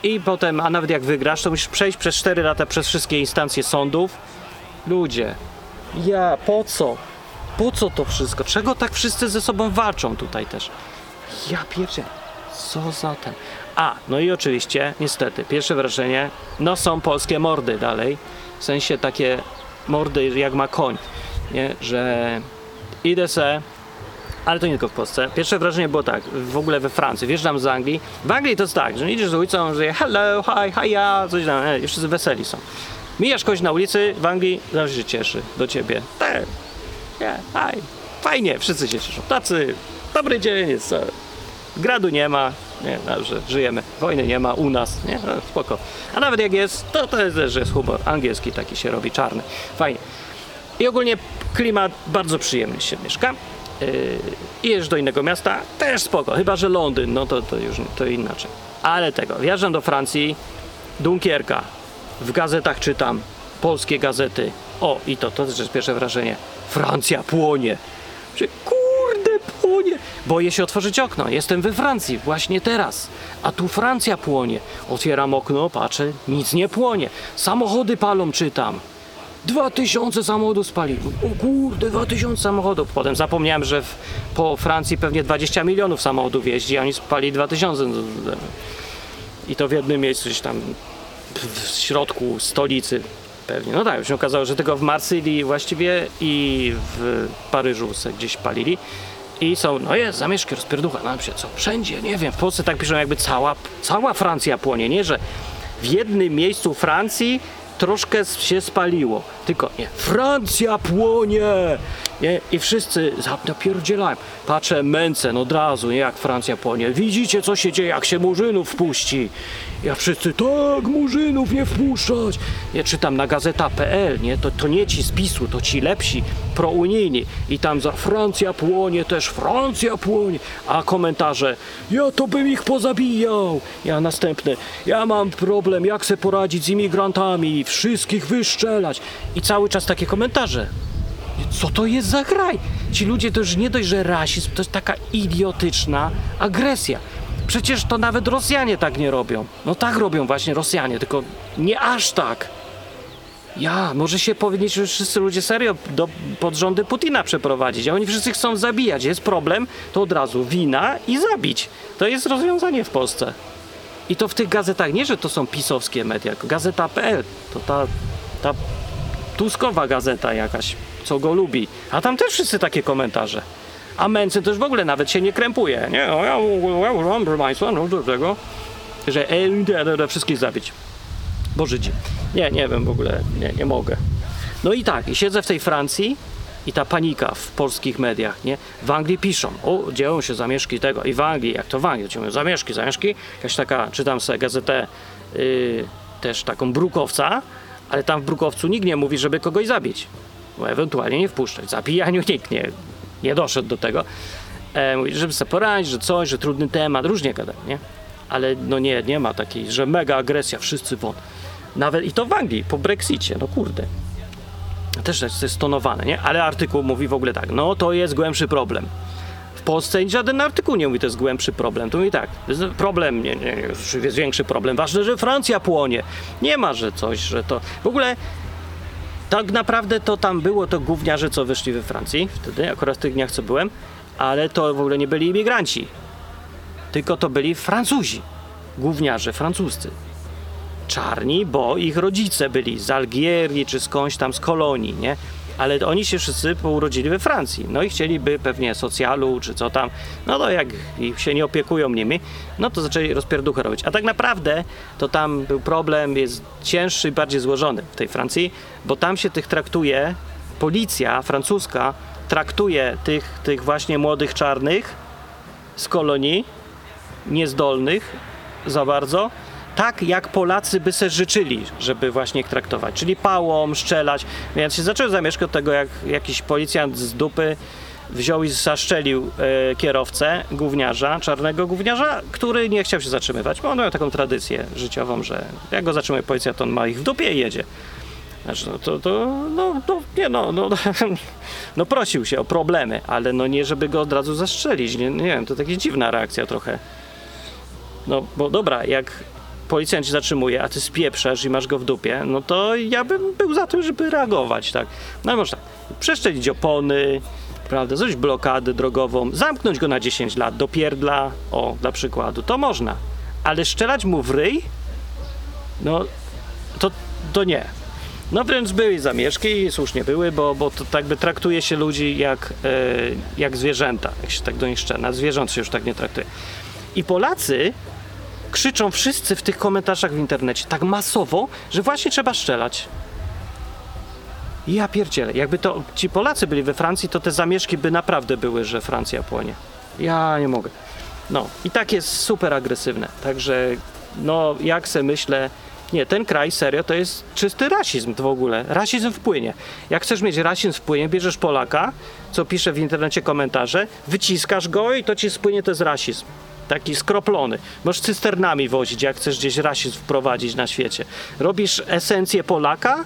[0.03, 3.63] I potem, a nawet jak wygrasz, to musisz przejść przez 4 lata przez wszystkie instancje
[3.63, 4.17] sądów,
[4.87, 5.35] Ludzie,
[6.05, 6.97] ja, po co?
[7.57, 8.43] Po co to wszystko?
[8.43, 10.69] Czego tak wszyscy ze sobą walczą tutaj też?
[11.51, 12.03] Ja pierdzie,
[12.57, 13.33] co za ten...
[13.75, 18.17] A, no i oczywiście, niestety, pierwsze wrażenie, no są polskie mordy dalej,
[18.59, 19.39] w sensie takie
[19.87, 20.97] mordy jak ma koń,
[21.51, 22.41] nie, że
[23.03, 23.61] idę se,
[24.45, 25.29] ale to nie tylko w Polsce.
[25.35, 27.99] Pierwsze wrażenie było tak, w ogóle we Francji, wjeżdżam z Anglii.
[28.25, 31.63] W Anglii to jest tak, że idziesz z ulicą, że hello, hi, hiya, coś tam,
[31.63, 32.57] e, wszyscy weseli są.
[33.19, 36.01] Mijasz kogoś na ulicy w Anglii, zawsze się cieszy do ciebie.
[36.19, 36.43] Tak,
[37.21, 37.81] nie, hi,
[38.21, 39.21] fajnie, wszyscy się cieszą.
[39.29, 39.75] Tacy,
[40.13, 41.05] dobry dzień, jest, e,
[41.77, 42.51] gradu nie ma,
[42.83, 43.83] nie, dobrze, żyjemy.
[43.99, 45.77] Wojny nie ma u nas, nie, no, spoko.
[46.15, 49.43] A nawet jak jest, to to jest, że jest humor angielski taki się robi, czarny.
[49.75, 49.99] Fajnie.
[50.79, 51.17] I ogólnie
[51.53, 53.33] klimat bardzo przyjemny się mieszka.
[54.63, 58.51] Yy, do innego miasta, też spoko, chyba że Londyn, no to, to już to inaczej.
[58.83, 60.35] Ale tego, wjeżdżam do Francji,
[60.99, 61.63] Dunkierka,
[62.21, 63.21] w gazetach czytam,
[63.61, 64.51] polskie gazety.
[64.81, 66.35] O, i to, to też jest pierwsze wrażenie.
[66.69, 67.77] Francja płonie.
[68.35, 68.74] Że płonie.
[70.25, 71.29] Boję się otworzyć okno.
[71.29, 73.07] Jestem we Francji właśnie teraz.
[73.43, 74.59] A tu Francja płonie.
[74.89, 77.09] Otwieram okno, patrzę, nic nie płonie.
[77.35, 78.79] Samochody palą, czytam.
[79.45, 80.97] Dwa tysiące samochodów spali.
[81.25, 82.91] O kurde, dwa tysiące samochodów.
[82.93, 83.95] Potem zapomniałem, że w,
[84.35, 87.85] po Francji pewnie 20 milionów samochodów jeździ, a oni spali dwa tysiące.
[89.47, 90.61] I to w jednym miejscu gdzieś tam
[91.35, 93.01] w środku stolicy
[93.47, 93.73] pewnie.
[93.73, 98.37] No tak, już się okazało, że tylko w Marsylii właściwie i w Paryżu se gdzieś
[98.37, 98.77] palili.
[99.41, 102.77] I są, no jest, zamieszki, rozpierducha, nam się co, wszędzie, nie wiem, w Polsce tak
[102.77, 105.19] piszą jakby cała, cała Francja płonie, nie, że
[105.81, 107.39] w jednym miejscu Francji
[107.77, 111.77] troszkę się spaliło, tylko nie, Francja płonie,
[112.21, 114.17] nie, i wszyscy zap- napierdzielają,
[114.47, 118.69] patrzę, Mencen od razu, nie, jak Francja płonie, widzicie co się dzieje, jak się murzynów
[118.69, 119.29] wpuści,
[119.85, 122.39] ja wszyscy, tak, murzynów nie wpuszczać,
[122.73, 126.23] ja czytam na gazeta.pl, nie, to, to nie ci z PiSu, to ci lepsi,
[126.55, 131.55] prounijni i tam za Francja płonie też, Francja płonie, a komentarze,
[131.91, 137.63] ja to bym ich pozabijał, ja następny, ja mam problem, jak se poradzić z imigrantami,
[137.63, 139.01] wszystkich wyszczelać
[139.35, 140.67] i cały czas takie komentarze.
[141.51, 142.59] Co to jest za kraj?
[142.91, 146.99] Ci ludzie to już nie dość, że rasizm, to jest taka idiotyczna agresja.
[147.47, 149.45] Przecież to nawet Rosjanie tak nie robią.
[149.65, 151.23] No tak robią właśnie Rosjanie, tylko
[151.57, 152.47] nie aż tak.
[153.57, 158.31] Ja, może się powinniśmy wszyscy ludzie serio do, pod rządy Putina przeprowadzić, a oni wszyscy
[158.31, 159.03] chcą zabijać.
[159.03, 161.69] Jest problem, to od razu wina i zabić.
[161.97, 163.33] To jest rozwiązanie w Polsce.
[164.09, 167.23] I to w tych gazetach, nie że to są pisowskie media, gazeta.pl,
[167.53, 167.87] to ta,
[168.43, 168.53] ta
[169.37, 171.67] Tuskowa gazeta jakaś, co go lubi.
[171.91, 173.41] A tam też wszyscy takie komentarze.
[173.97, 175.87] A Mency też w ogóle nawet się nie krępuje.
[175.91, 176.37] Nie, no ja,
[176.85, 178.35] ja uważam, proszę Państwa, no do tego,
[179.07, 180.71] że e, wszystkich zabić.
[181.55, 181.91] Bo Żydzi.
[182.35, 183.97] Nie, nie wiem w ogóle, nie, nie mogę.
[184.63, 186.17] No i tak, i siedzę w tej Francji
[186.67, 188.57] i ta panika w polskich mediach, nie?
[188.83, 191.03] W Anglii piszą, o, dzieją się zamieszki tego.
[191.03, 193.15] I w Anglii, jak to w Anglii, dzieją zamieszki, zamieszki.
[193.37, 194.87] Jakaś taka, czytam sobie gazetę
[195.35, 195.85] yy,
[196.21, 197.41] też taką Brukowca,
[197.89, 200.07] ale tam w Brukowcu nikt nie mówi, żeby kogoś zabić.
[200.57, 201.69] Bo ewentualnie nie wpuszczać.
[201.69, 202.71] Zabijaniu nikt nie,
[203.25, 204.03] nie doszedł do tego.
[204.73, 207.79] E, mówi, żeby sobie poradzić, że coś, że trudny temat, różnie gada, nie?
[208.29, 211.13] Ale no nie, nie ma takiej, że mega agresja, wszyscy won.
[211.75, 213.83] Nawet i to w Anglii, po Brexicie, no kurde.
[215.03, 216.21] Też jest jest stonowane, nie?
[216.21, 218.85] Ale artykuł mówi w ogóle tak, no to jest głębszy problem.
[219.55, 221.89] W Polsce żaden artykuł nie mówi, to jest głębszy problem.
[221.89, 223.57] Tu mówi tak, to problem, nie, nie,
[224.03, 224.75] jest większy problem.
[224.75, 226.03] Ważne, że Francja płonie.
[226.41, 227.61] Nie ma, że coś, że to...
[227.83, 228.15] W ogóle
[229.29, 233.13] tak naprawdę to tam było to gówniarze, co wyszli we Francji wtedy, akurat w tych
[233.13, 233.69] dniach, co byłem,
[234.17, 235.87] ale to w ogóle nie byli imigranci.
[236.91, 238.21] Tylko to byli Francuzi.
[238.77, 239.91] Gówniarze francuscy.
[240.87, 245.17] Czarni, bo ich rodzice byli z Algierii czy skądś tam z kolonii, nie?
[245.57, 247.65] Ale oni się wszyscy urodzili we Francji.
[247.69, 249.89] No i chcieliby pewnie socjalu czy co tam.
[250.27, 250.67] No to jak
[251.17, 252.19] się nie opiekują nimi,
[252.59, 253.83] no to zaczęli rozpierduchę robić.
[253.85, 254.63] A tak naprawdę
[254.97, 258.53] to tam był problem, jest cięższy i bardziej złożony w tej Francji,
[258.85, 260.15] bo tam się tych traktuje,
[260.59, 261.93] policja francuska
[262.27, 264.95] traktuje tych, tych właśnie młodych czarnych
[265.75, 266.45] z kolonii,
[267.27, 268.15] niezdolnych
[268.65, 269.31] za bardzo,
[269.75, 274.25] tak jak Polacy by se życzyli, żeby właśnie ich traktować, czyli pałą, szczelać.
[274.55, 277.57] Więc się zaczęło zamieszkać od tego, jak jakiś policjant z dupy
[278.09, 279.31] wziął i zaszczelił
[279.71, 284.65] e, kierowcę, gówniarza, czarnego gówniarza, który nie chciał się zatrzymywać, bo on miał taką tradycję
[284.75, 287.63] życiową, że jak go zatrzymuje policja, to on ma ich w dupie i jedzie.
[288.45, 290.69] Znaczy, no to, to no, no, nie no, no,
[291.77, 295.25] no prosił się o problemy, ale no nie, żeby go od razu zastrzelić, nie, nie
[295.25, 296.79] wiem, to taka dziwna reakcja trochę.
[298.07, 299.11] No, bo dobra, jak
[299.67, 303.33] policjant cię zatrzymuje, a ty spieprzasz i masz go w dupie, no to ja bym
[303.37, 304.87] był za tym, żeby reagować, tak.
[305.23, 307.21] No można tak, przeszczelić opony,
[307.69, 312.57] prawda, zrobić blokadę drogową, zamknąć go na 10 lat, do pierdla, o, dla przykładu, to
[312.57, 312.95] można.
[313.43, 314.61] Ale szczelać mu w ryj,
[315.81, 316.05] no,
[316.79, 316.91] to,
[317.33, 317.65] to nie.
[318.31, 322.17] No wręcz były zamieszki i słusznie były, bo, bo to tak by traktuje się ludzi
[322.17, 322.69] jak, e,
[323.37, 325.11] jak zwierzęta, jak się tak do nich szczena.
[325.11, 326.25] Zwierząt się już tak nie traktuje.
[326.95, 327.73] I Polacy
[328.55, 332.87] krzyczą wszyscy w tych komentarzach w internecie tak masowo, że właśnie trzeba strzelać.
[334.67, 338.65] Ja pierdzielę, jakby to ci Polacy byli we Francji, to te zamieszki by naprawdę były,
[338.65, 339.53] że Francja płonie.
[339.99, 340.69] Ja nie mogę.
[341.29, 343.07] No i tak jest super agresywne.
[343.23, 343.75] Także
[344.17, 345.49] no jak se myślę,
[345.93, 348.65] nie, ten kraj serio to jest czysty rasizm w ogóle.
[348.67, 349.53] Rasizm wpłynie.
[349.89, 351.91] Jak chcesz mieć rasizm wpłynie, bierzesz Polaka,
[352.31, 356.25] co pisze w internecie komentarze, wyciskasz go i to ci spłynie, to jest rasizm.
[356.67, 357.57] Taki skroplony.
[357.83, 361.05] Możesz cysternami wozić, jak chcesz gdzieś rasizm wprowadzić na świecie.
[361.39, 363.05] Robisz esencję Polaka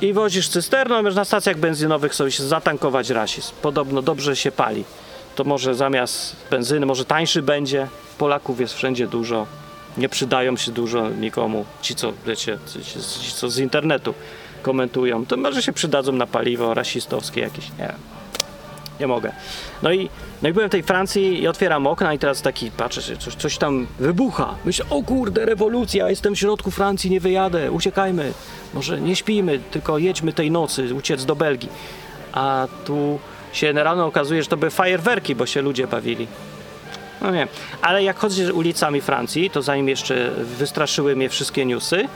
[0.00, 3.52] i wozisz cysterną, na stacjach benzynowych sobie się zatankować rasizm.
[3.62, 4.84] Podobno dobrze się pali.
[5.34, 7.88] To może zamiast benzyny, może tańszy będzie.
[8.18, 9.46] Polaków jest wszędzie dużo.
[9.96, 11.64] Nie przydają się dużo nikomu.
[11.82, 12.84] Ci, co wiecie, ci,
[13.22, 14.14] ci, co z internetu
[14.62, 17.68] komentują, to może się przydadzą na paliwo rasistowskie jakieś.
[17.70, 17.96] Nie wiem.
[19.02, 19.32] Nie mogę.
[19.82, 20.08] No i,
[20.42, 23.58] no i byłem w tej Francji i otwieram okna i teraz taki patrzę, coś, coś
[23.58, 24.54] tam wybucha.
[24.64, 28.32] Myślę, o kurde, rewolucja, jestem w środku Francji, nie wyjadę, uciekajmy.
[28.74, 31.68] Może nie śpimy, tylko jedźmy tej nocy, uciec do Belgii.
[32.32, 33.18] A tu
[33.52, 36.26] się rano okazuje, że to były fajerwerki, bo się ludzie bawili.
[37.20, 37.48] No nie,
[37.82, 42.08] ale jak chodzisz ulicami Francji, to zanim jeszcze wystraszyły mnie wszystkie newsy,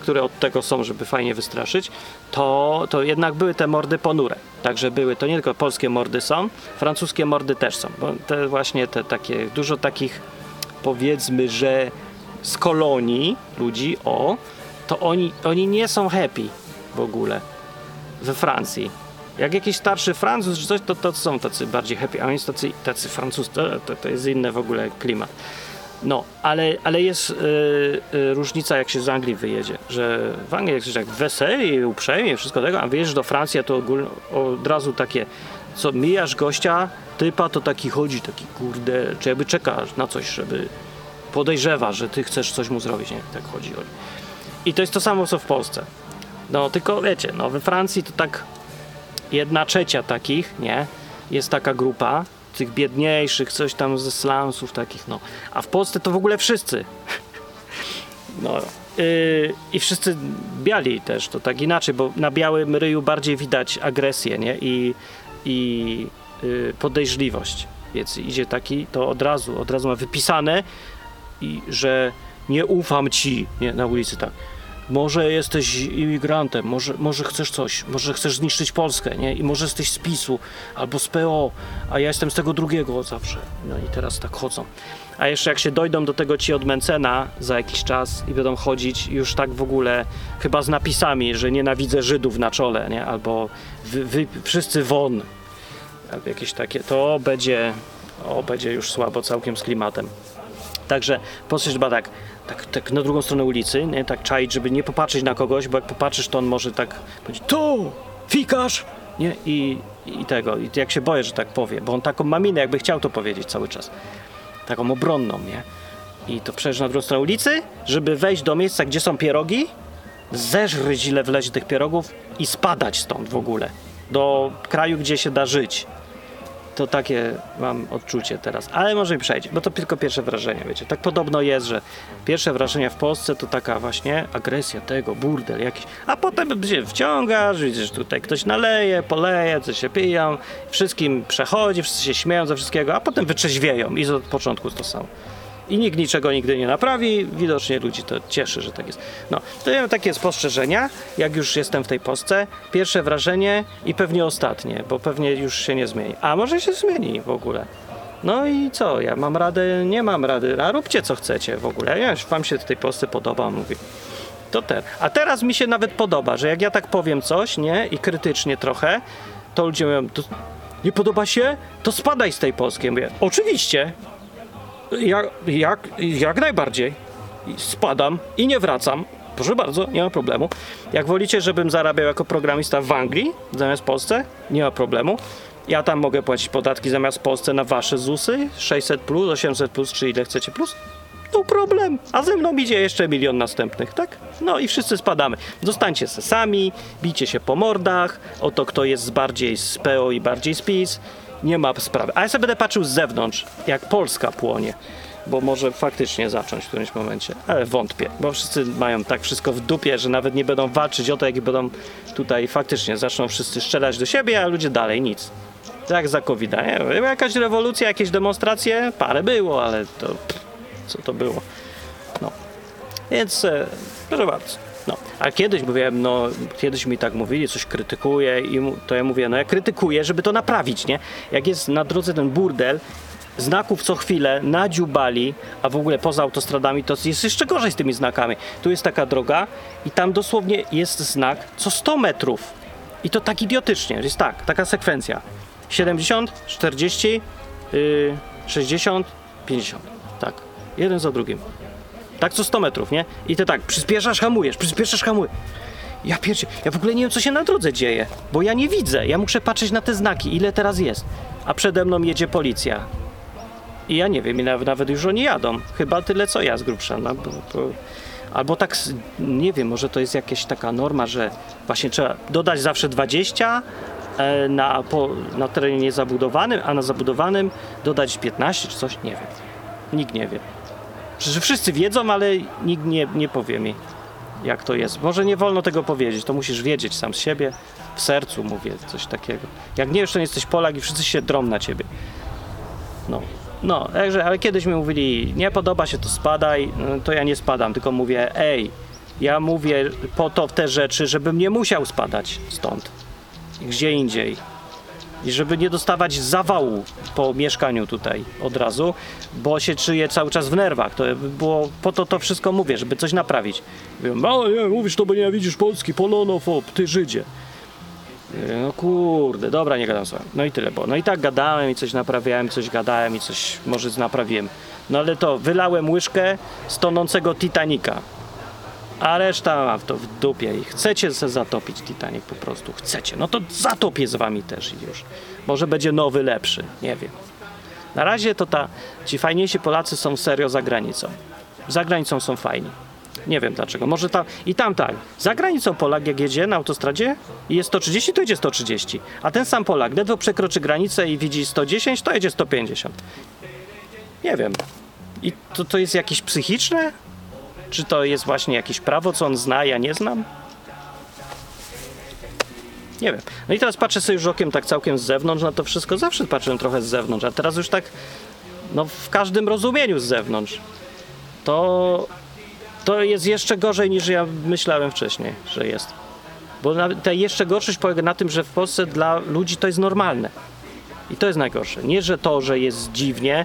[0.00, 1.90] które od tego są, żeby fajnie wystraszyć,
[2.30, 4.36] to, to jednak były te mordy ponure.
[4.62, 8.86] Także były, to nie tylko polskie mordy są, francuskie mordy też są, bo te właśnie
[8.86, 10.20] te takie, dużo takich
[10.82, 11.90] powiedzmy, że
[12.42, 14.36] z kolonii ludzi, o,
[14.86, 16.48] to oni, oni nie są happy
[16.94, 17.40] w ogóle
[18.22, 18.90] we Francji.
[19.38, 22.52] Jak jakiś starszy Francuz czy coś, to, to są tacy bardziej happy, a oni są
[22.52, 23.08] tacy, tacy
[23.52, 25.30] to, to, to jest inny w ogóle klimat.
[26.02, 27.34] No, ale, ale jest y,
[28.14, 32.80] y, różnica, jak się z Anglii wyjedzie, że w Anglii jak weselnie, uprzejmie, wszystko tego,
[32.80, 33.82] a wyjeżdżasz do Francji, to
[34.32, 35.26] od razu takie,
[35.74, 36.88] co mijasz gościa,
[37.18, 40.68] typa, to taki chodzi, taki kurde, czy jakby czekasz na coś, żeby
[41.32, 43.20] podejrzewa, że ty chcesz coś mu zrobić, nie?
[43.32, 43.88] Tak chodzi, chodzi.
[44.64, 45.84] I to jest to samo, co w Polsce.
[46.50, 48.44] No, tylko wiecie, no we Francji to tak
[49.32, 50.86] jedna trzecia takich, nie?
[51.30, 52.24] Jest taka grupa
[52.58, 55.20] tych biedniejszych, coś tam ze slumsów takich, no.
[55.52, 56.84] A w Polsce to w ogóle wszyscy.
[58.42, 58.60] No.
[58.98, 60.16] Yy, I wszyscy
[60.62, 64.56] biali też, to tak inaczej, bo na białym ryju bardziej widać agresję, nie?
[64.60, 64.94] I,
[65.44, 66.06] i
[66.42, 67.66] yy, podejrzliwość.
[67.94, 70.62] Więc idzie taki, to od razu, od razu ma wypisane,
[71.40, 72.12] i że
[72.48, 74.30] nie ufam ci, nie, na ulicy tak.
[74.90, 79.34] Może jesteś imigrantem, może, może chcesz coś, może chcesz zniszczyć Polskę, nie?
[79.34, 80.38] I może jesteś z PiSu
[80.74, 81.50] albo z PO,
[81.90, 83.38] a ja jestem z tego drugiego zawsze.
[83.68, 84.64] No i teraz tak chodzą.
[85.18, 88.56] A jeszcze jak się dojdą do tego ci od Mencena za jakiś czas i będą
[88.56, 90.04] chodzić już tak w ogóle
[90.40, 93.06] chyba z napisami, że nienawidzę Żydów na czole, nie?
[93.06, 93.48] Albo
[93.84, 95.22] wy, wy, wszyscy won.
[96.12, 97.72] Albo jakieś takie, to będzie,
[98.28, 100.08] o, będzie już słabo całkiem z klimatem.
[100.88, 102.10] Także popatrzeć chyba tak,
[102.46, 104.04] tak, tak na drugą stronę ulicy, nie?
[104.04, 107.42] tak czaić, żeby nie popatrzeć na kogoś, bo jak popatrzysz, to on może tak powiedzieć,
[107.46, 107.92] tu,
[108.28, 108.84] fikasz,
[109.18, 109.36] nie?
[109.46, 112.60] I, I tego, i jak się boję, że tak powie, bo on taką ma minę,
[112.60, 113.90] jakby chciał to powiedzieć cały czas.
[114.66, 115.62] Taką obronną, nie?
[116.34, 119.66] I to przejść na drugą stronę ulicy, żeby wejść do miejsca, gdzie są pierogi,
[120.32, 123.70] zeżryć ile wlezie tych pierogów i spadać stąd w ogóle.
[124.10, 125.86] Do kraju, gdzie się da żyć
[126.78, 128.68] to takie mam odczucie teraz.
[128.72, 130.86] Ale może mi przejdzie, bo to tylko pierwsze wrażenie, wiecie.
[130.86, 131.80] Tak podobno jest, że
[132.24, 135.84] pierwsze wrażenia w Polsce to taka właśnie agresja tego, burdel jakiś.
[136.06, 140.38] A potem się wciągasz, widzisz, tutaj ktoś naleje, poleje, coś się piją,
[140.70, 145.06] wszystkim przechodzi, wszyscy się śmieją ze wszystkiego, a potem wytrzeźwieją i od początku to samo.
[145.70, 148.98] I nikt niczego nigdy nie naprawi, widocznie ludzi to cieszy, że tak jest.
[149.30, 152.46] No, to ja mam takie spostrzeżenia, jak już jestem w tej Polsce.
[152.72, 156.14] Pierwsze wrażenie i pewnie ostatnie, bo pewnie już się nie zmieni.
[156.20, 157.66] A może się zmieni w ogóle.
[158.24, 161.98] No i co, ja mam radę, nie mam rady, a róbcie co chcecie w ogóle.
[161.98, 163.76] Ja wam się tej Polsce podoba, mówię.
[164.50, 164.82] To ten.
[165.00, 168.56] A teraz mi się nawet podoba, że jak ja tak powiem coś, nie, i krytycznie
[168.56, 169.00] trochę,
[169.54, 170.08] to ludzie mówią,
[170.84, 171.56] nie podoba się?
[171.82, 172.90] To spadaj z tej Polski.
[172.90, 173.92] Mówię, oczywiście,
[175.00, 176.94] jak, jak, jak najbardziej.
[177.56, 179.04] Spadam i nie wracam.
[179.36, 180.48] Proszę bardzo, nie ma problemu.
[180.92, 185.18] Jak wolicie, żebym zarabiał jako programista w Anglii zamiast w Polsce, nie ma problemu.
[185.68, 189.92] Ja tam mogę płacić podatki zamiast w Polsce na wasze ZUSy 600 plus, 800 plus,
[189.92, 190.74] czy ile chcecie plus.
[191.34, 191.98] No problem.
[192.12, 194.16] A ze mną idzie jeszcze milion następnych, tak?
[194.40, 195.36] No i wszyscy spadamy.
[195.62, 196.72] Zostańcie se sami,
[197.02, 201.00] bijcie się po mordach, oto kto jest bardziej z PO i bardziej z PiS.
[201.42, 202.12] Nie ma sprawy.
[202.14, 204.74] A ja sobie będę patrzył z zewnątrz, jak Polska płonie.
[205.26, 209.60] Bo może faktycznie zacząć w którymś momencie, ale wątpię, bo wszyscy mają tak wszystko w
[209.60, 211.70] dupie, że nawet nie będą walczyć o to, jak będą
[212.14, 215.30] tutaj faktycznie zaczną wszyscy strzelać do siebie, a ludzie dalej nic.
[215.88, 217.00] Tak za covid nie?
[217.02, 220.40] Jakaś rewolucja, jakieś demonstracje, parę było, ale to pff,
[220.86, 221.40] co to było.
[222.22, 222.30] No.
[223.10, 223.66] Więc e,
[224.08, 224.67] proszę bardzo.
[224.88, 224.96] No.
[225.18, 226.28] A kiedyś mówiłem, no
[226.58, 230.32] kiedyś mi tak mówili, coś krytykuję i to ja mówię, no ja krytykuję, żeby to
[230.32, 230.98] naprawić, nie?
[231.32, 232.80] Jak jest na drodze ten burdel,
[233.38, 237.92] znaków co chwilę, nadziubali, a w ogóle poza autostradami to jest jeszcze gorzej z tymi
[237.92, 238.36] znakami.
[238.62, 239.46] Tu jest taka droga
[239.86, 242.54] i tam dosłownie jest znak co 100 metrów.
[243.04, 245.20] I to tak idiotycznie, jest tak, taka sekwencja.
[245.68, 247.20] 70, 40,
[247.72, 248.16] yy,
[248.46, 249.06] 60,
[249.46, 249.82] 50.
[250.20, 250.34] Tak,
[250.78, 251.38] jeden za drugim.
[252.20, 253.04] Tak co 100 metrów, nie?
[253.28, 255.32] I ty tak, przyspieszasz, hamujesz, przyspieszasz, hamujesz.
[256.04, 258.68] Ja pierdzie, ja w ogóle nie wiem, co się na drodze dzieje, bo ja nie
[258.68, 259.06] widzę.
[259.06, 261.04] Ja muszę patrzeć na te znaki, ile teraz jest.
[261.44, 262.80] A przede mną jedzie policja.
[263.88, 265.58] I ja nie wiem, nawet, nawet już oni jadą.
[265.74, 266.98] Chyba tyle, co ja z grubsza.
[266.98, 267.70] No, bo, bo,
[268.34, 268.76] albo tak,
[269.18, 271.30] nie wiem, może to jest jakaś taka norma, że
[271.66, 273.62] właśnie trzeba dodać zawsze 20
[274.18, 275.08] e, na, po,
[275.38, 277.50] na terenie niezabudowanym, a na zabudowanym
[277.84, 279.26] dodać 15 czy coś, nie wiem.
[279.92, 280.38] Nikt nie wie.
[281.18, 282.26] Przecież wszyscy wiedzą, ale
[282.64, 283.74] nikt nie, nie powie mi,
[284.44, 285.02] jak to jest.
[285.02, 287.52] Może nie wolno tego powiedzieć, to musisz wiedzieć sam z siebie,
[287.96, 289.46] w sercu mówię, coś takiego.
[289.76, 291.84] Jak nie to nie jesteś Polak i wszyscy się drą na ciebie.
[293.08, 293.22] No,
[293.62, 297.36] no, także, ale kiedyś mi mówili, nie podoba się, to spadaj, no, to ja nie
[297.36, 298.70] spadam, tylko mówię, ej,
[299.20, 302.90] ja mówię po to w te rzeczy, żebym nie musiał spadać stąd,
[303.60, 304.36] gdzie indziej.
[305.24, 308.94] I żeby nie dostawać zawału po mieszkaniu tutaj od razu,
[309.36, 310.94] bo się czuję cały czas w nerwach.
[310.94, 313.62] To było, po to to wszystko mówię, żeby coś naprawić.
[314.00, 317.24] Mówię, no nie, mówisz to, bo nienawidzisz Polski, polonofob, ty Żydzie.
[318.62, 320.22] No kurde, dobra, nie gadam sobie.
[320.34, 323.58] No i tyle, bo no i tak gadałem i coś naprawiałem, coś gadałem i coś
[323.66, 324.48] może naprawiłem.
[324.90, 326.38] No ale to wylałem łyżkę
[326.68, 328.00] z tonącego Titanica.
[329.00, 333.16] A reszta ma to w dupie i chcecie se zatopić Titanic po prostu, chcecie.
[333.16, 335.04] No to zatopię z wami też i już.
[335.46, 337.10] Może będzie nowy, lepszy, nie wiem.
[337.94, 338.68] Na razie to ta,
[339.06, 341.08] ci fajniejsi Polacy są serio za granicą.
[341.68, 342.70] Za granicą są fajni.
[343.26, 343.86] Nie wiem dlaczego.
[343.86, 344.94] Może tam i tam tak.
[345.18, 347.16] Za granicą Polak jak jedzie na autostradzie
[347.48, 349.00] i jest 130, to jedzie 130.
[349.22, 353.02] A ten sam Polak ledwo przekroczy granicę i widzi 110, to jedzie 150.
[354.24, 354.52] Nie wiem.
[355.22, 356.92] I to, to jest jakieś psychiczne?
[357.70, 360.24] Czy to jest właśnie jakieś prawo, co on zna, ja nie znam?
[363.00, 363.20] Nie wiem.
[363.48, 365.98] No i teraz patrzę sobie już okiem tak całkiem z zewnątrz na to wszystko.
[365.98, 367.84] Zawsze patrzyłem trochę z zewnątrz, a teraz już tak
[368.74, 370.60] no w każdym rozumieniu z zewnątrz.
[371.44, 372.06] To,
[372.84, 375.88] to jest jeszcze gorzej niż ja myślałem wcześniej, że jest.
[376.62, 380.30] Bo ta jeszcze gorszość polega na tym, że w Polsce dla ludzi to jest normalne.
[381.10, 381.82] I to jest najgorsze.
[381.82, 383.44] Nie, że to, że jest dziwnie,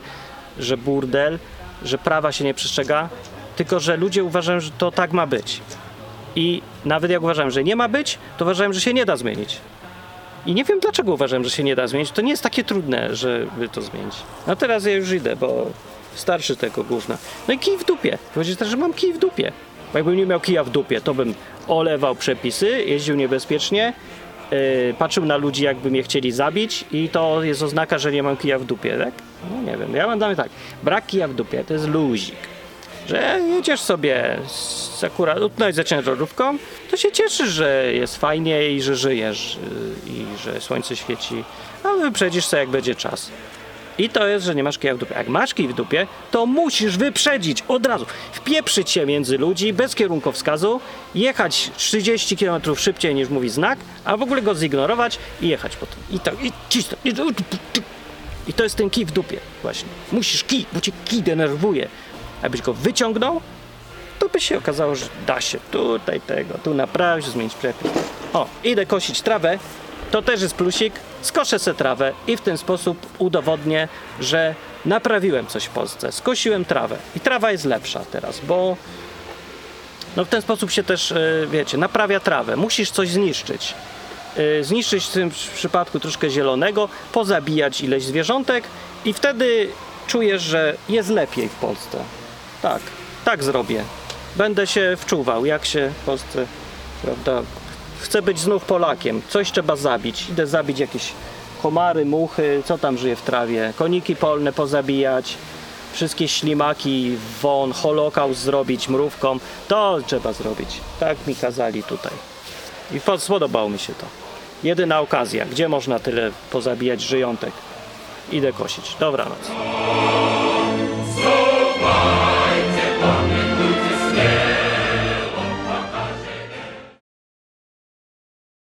[0.60, 1.40] że burdel,
[1.84, 3.10] że prawa się nie przestrzega,
[3.56, 5.62] tylko że ludzie uważają, że to tak ma być.
[6.36, 9.58] I nawet jak uważałem, że nie ma być, to uważałem, że się nie da zmienić.
[10.46, 12.12] I nie wiem dlaczego uważałem, że się nie da zmienić.
[12.12, 14.16] To nie jest takie trudne, żeby to zmienić.
[14.48, 15.66] No teraz ja już idę, bo
[16.16, 17.18] starszy tego gówna.
[17.48, 18.18] No i kij w dupie.
[18.34, 19.52] Powiedzieć też, że mam kij w dupie.
[19.94, 21.34] Bo jakbym nie miał kija w dupie, to bym
[21.68, 23.94] olewał przepisy, jeździł niebezpiecznie,
[24.52, 28.38] yy, patrzył na ludzi, jakby mnie chcieli zabić i to jest oznaka, że nie mam
[28.38, 29.14] kija w dupie, tak?
[29.52, 29.96] No nie wiem.
[29.96, 30.50] Ja mam damy tak.
[30.84, 32.53] Brak kija w dupie to jest luzik
[33.08, 36.58] że jedziesz sobie z akurat utknąłeś za ciężarówką,
[36.92, 39.58] to się cieszysz, że jest fajnie i że żyjesz
[40.08, 41.44] yy, i że słońce świeci,
[41.84, 43.32] a wyprzedzisz sobie jak będzie czas.
[43.98, 45.14] I to jest, że nie masz kija w dupie.
[45.14, 48.06] Jak masz kij w dupie, to musisz wyprzedzić od razu.
[48.32, 50.80] Wpieprzyć się między ludzi bez kierunkowskazu,
[51.16, 55.98] jechać 30 km szybciej niż mówi znak, a w ogóle go zignorować i jechać potem.
[56.12, 57.02] I tak, i cisnąć.
[57.06, 57.14] I,
[58.48, 59.90] i to jest ten kij w dupie właśnie.
[60.12, 61.88] Musisz kij, bo cię kij denerwuje.
[62.44, 63.42] Jakbyś go wyciągnął,
[64.20, 67.92] to by się okazało, że da się tutaj tego, tu naprawić, zmienić przepis.
[68.34, 69.60] O, idę kosić trawę,
[70.12, 70.94] to też jest plusik.
[71.22, 73.88] Skoszę se trawę i w ten sposób udowodnię,
[74.20, 76.12] że naprawiłem coś w Polsce.
[76.12, 78.78] Skosiłem trawę i trawa jest lepsza teraz, bo
[80.16, 82.56] no w ten sposób się też, y, wiecie, naprawia trawę.
[82.56, 83.74] Musisz coś zniszczyć.
[84.38, 88.64] Y, Zniszczyć w tym przypadku troszkę zielonego, pozabijać ileś zwierzątek
[89.06, 89.70] i wtedy
[90.08, 91.98] czujesz, że jest lepiej w Polsce.
[92.64, 92.82] Tak,
[93.26, 93.84] tak zrobię.
[94.36, 96.46] Będę się wczuwał, jak się w Polsce,
[97.02, 97.42] prawda,
[98.02, 99.22] chcę być znów Polakiem.
[99.30, 100.30] Coś trzeba zabić.
[100.30, 101.12] Idę zabić jakieś
[101.64, 105.38] komary, muchy, co tam żyje w trawie, koniki polne pozabijać,
[105.94, 109.40] wszystkie ślimaki won, holokaust zrobić mrówką.
[109.68, 110.82] To trzeba zrobić.
[111.00, 112.14] Tak mi kazali tutaj.
[112.92, 114.06] I po- spodobało mi się to.
[114.64, 117.52] Jedyna okazja, gdzie można tyle pozabijać żyjątek.
[118.32, 118.96] Idę kosić.
[119.00, 119.52] Dobranoc.
[123.04, 123.43] Amen.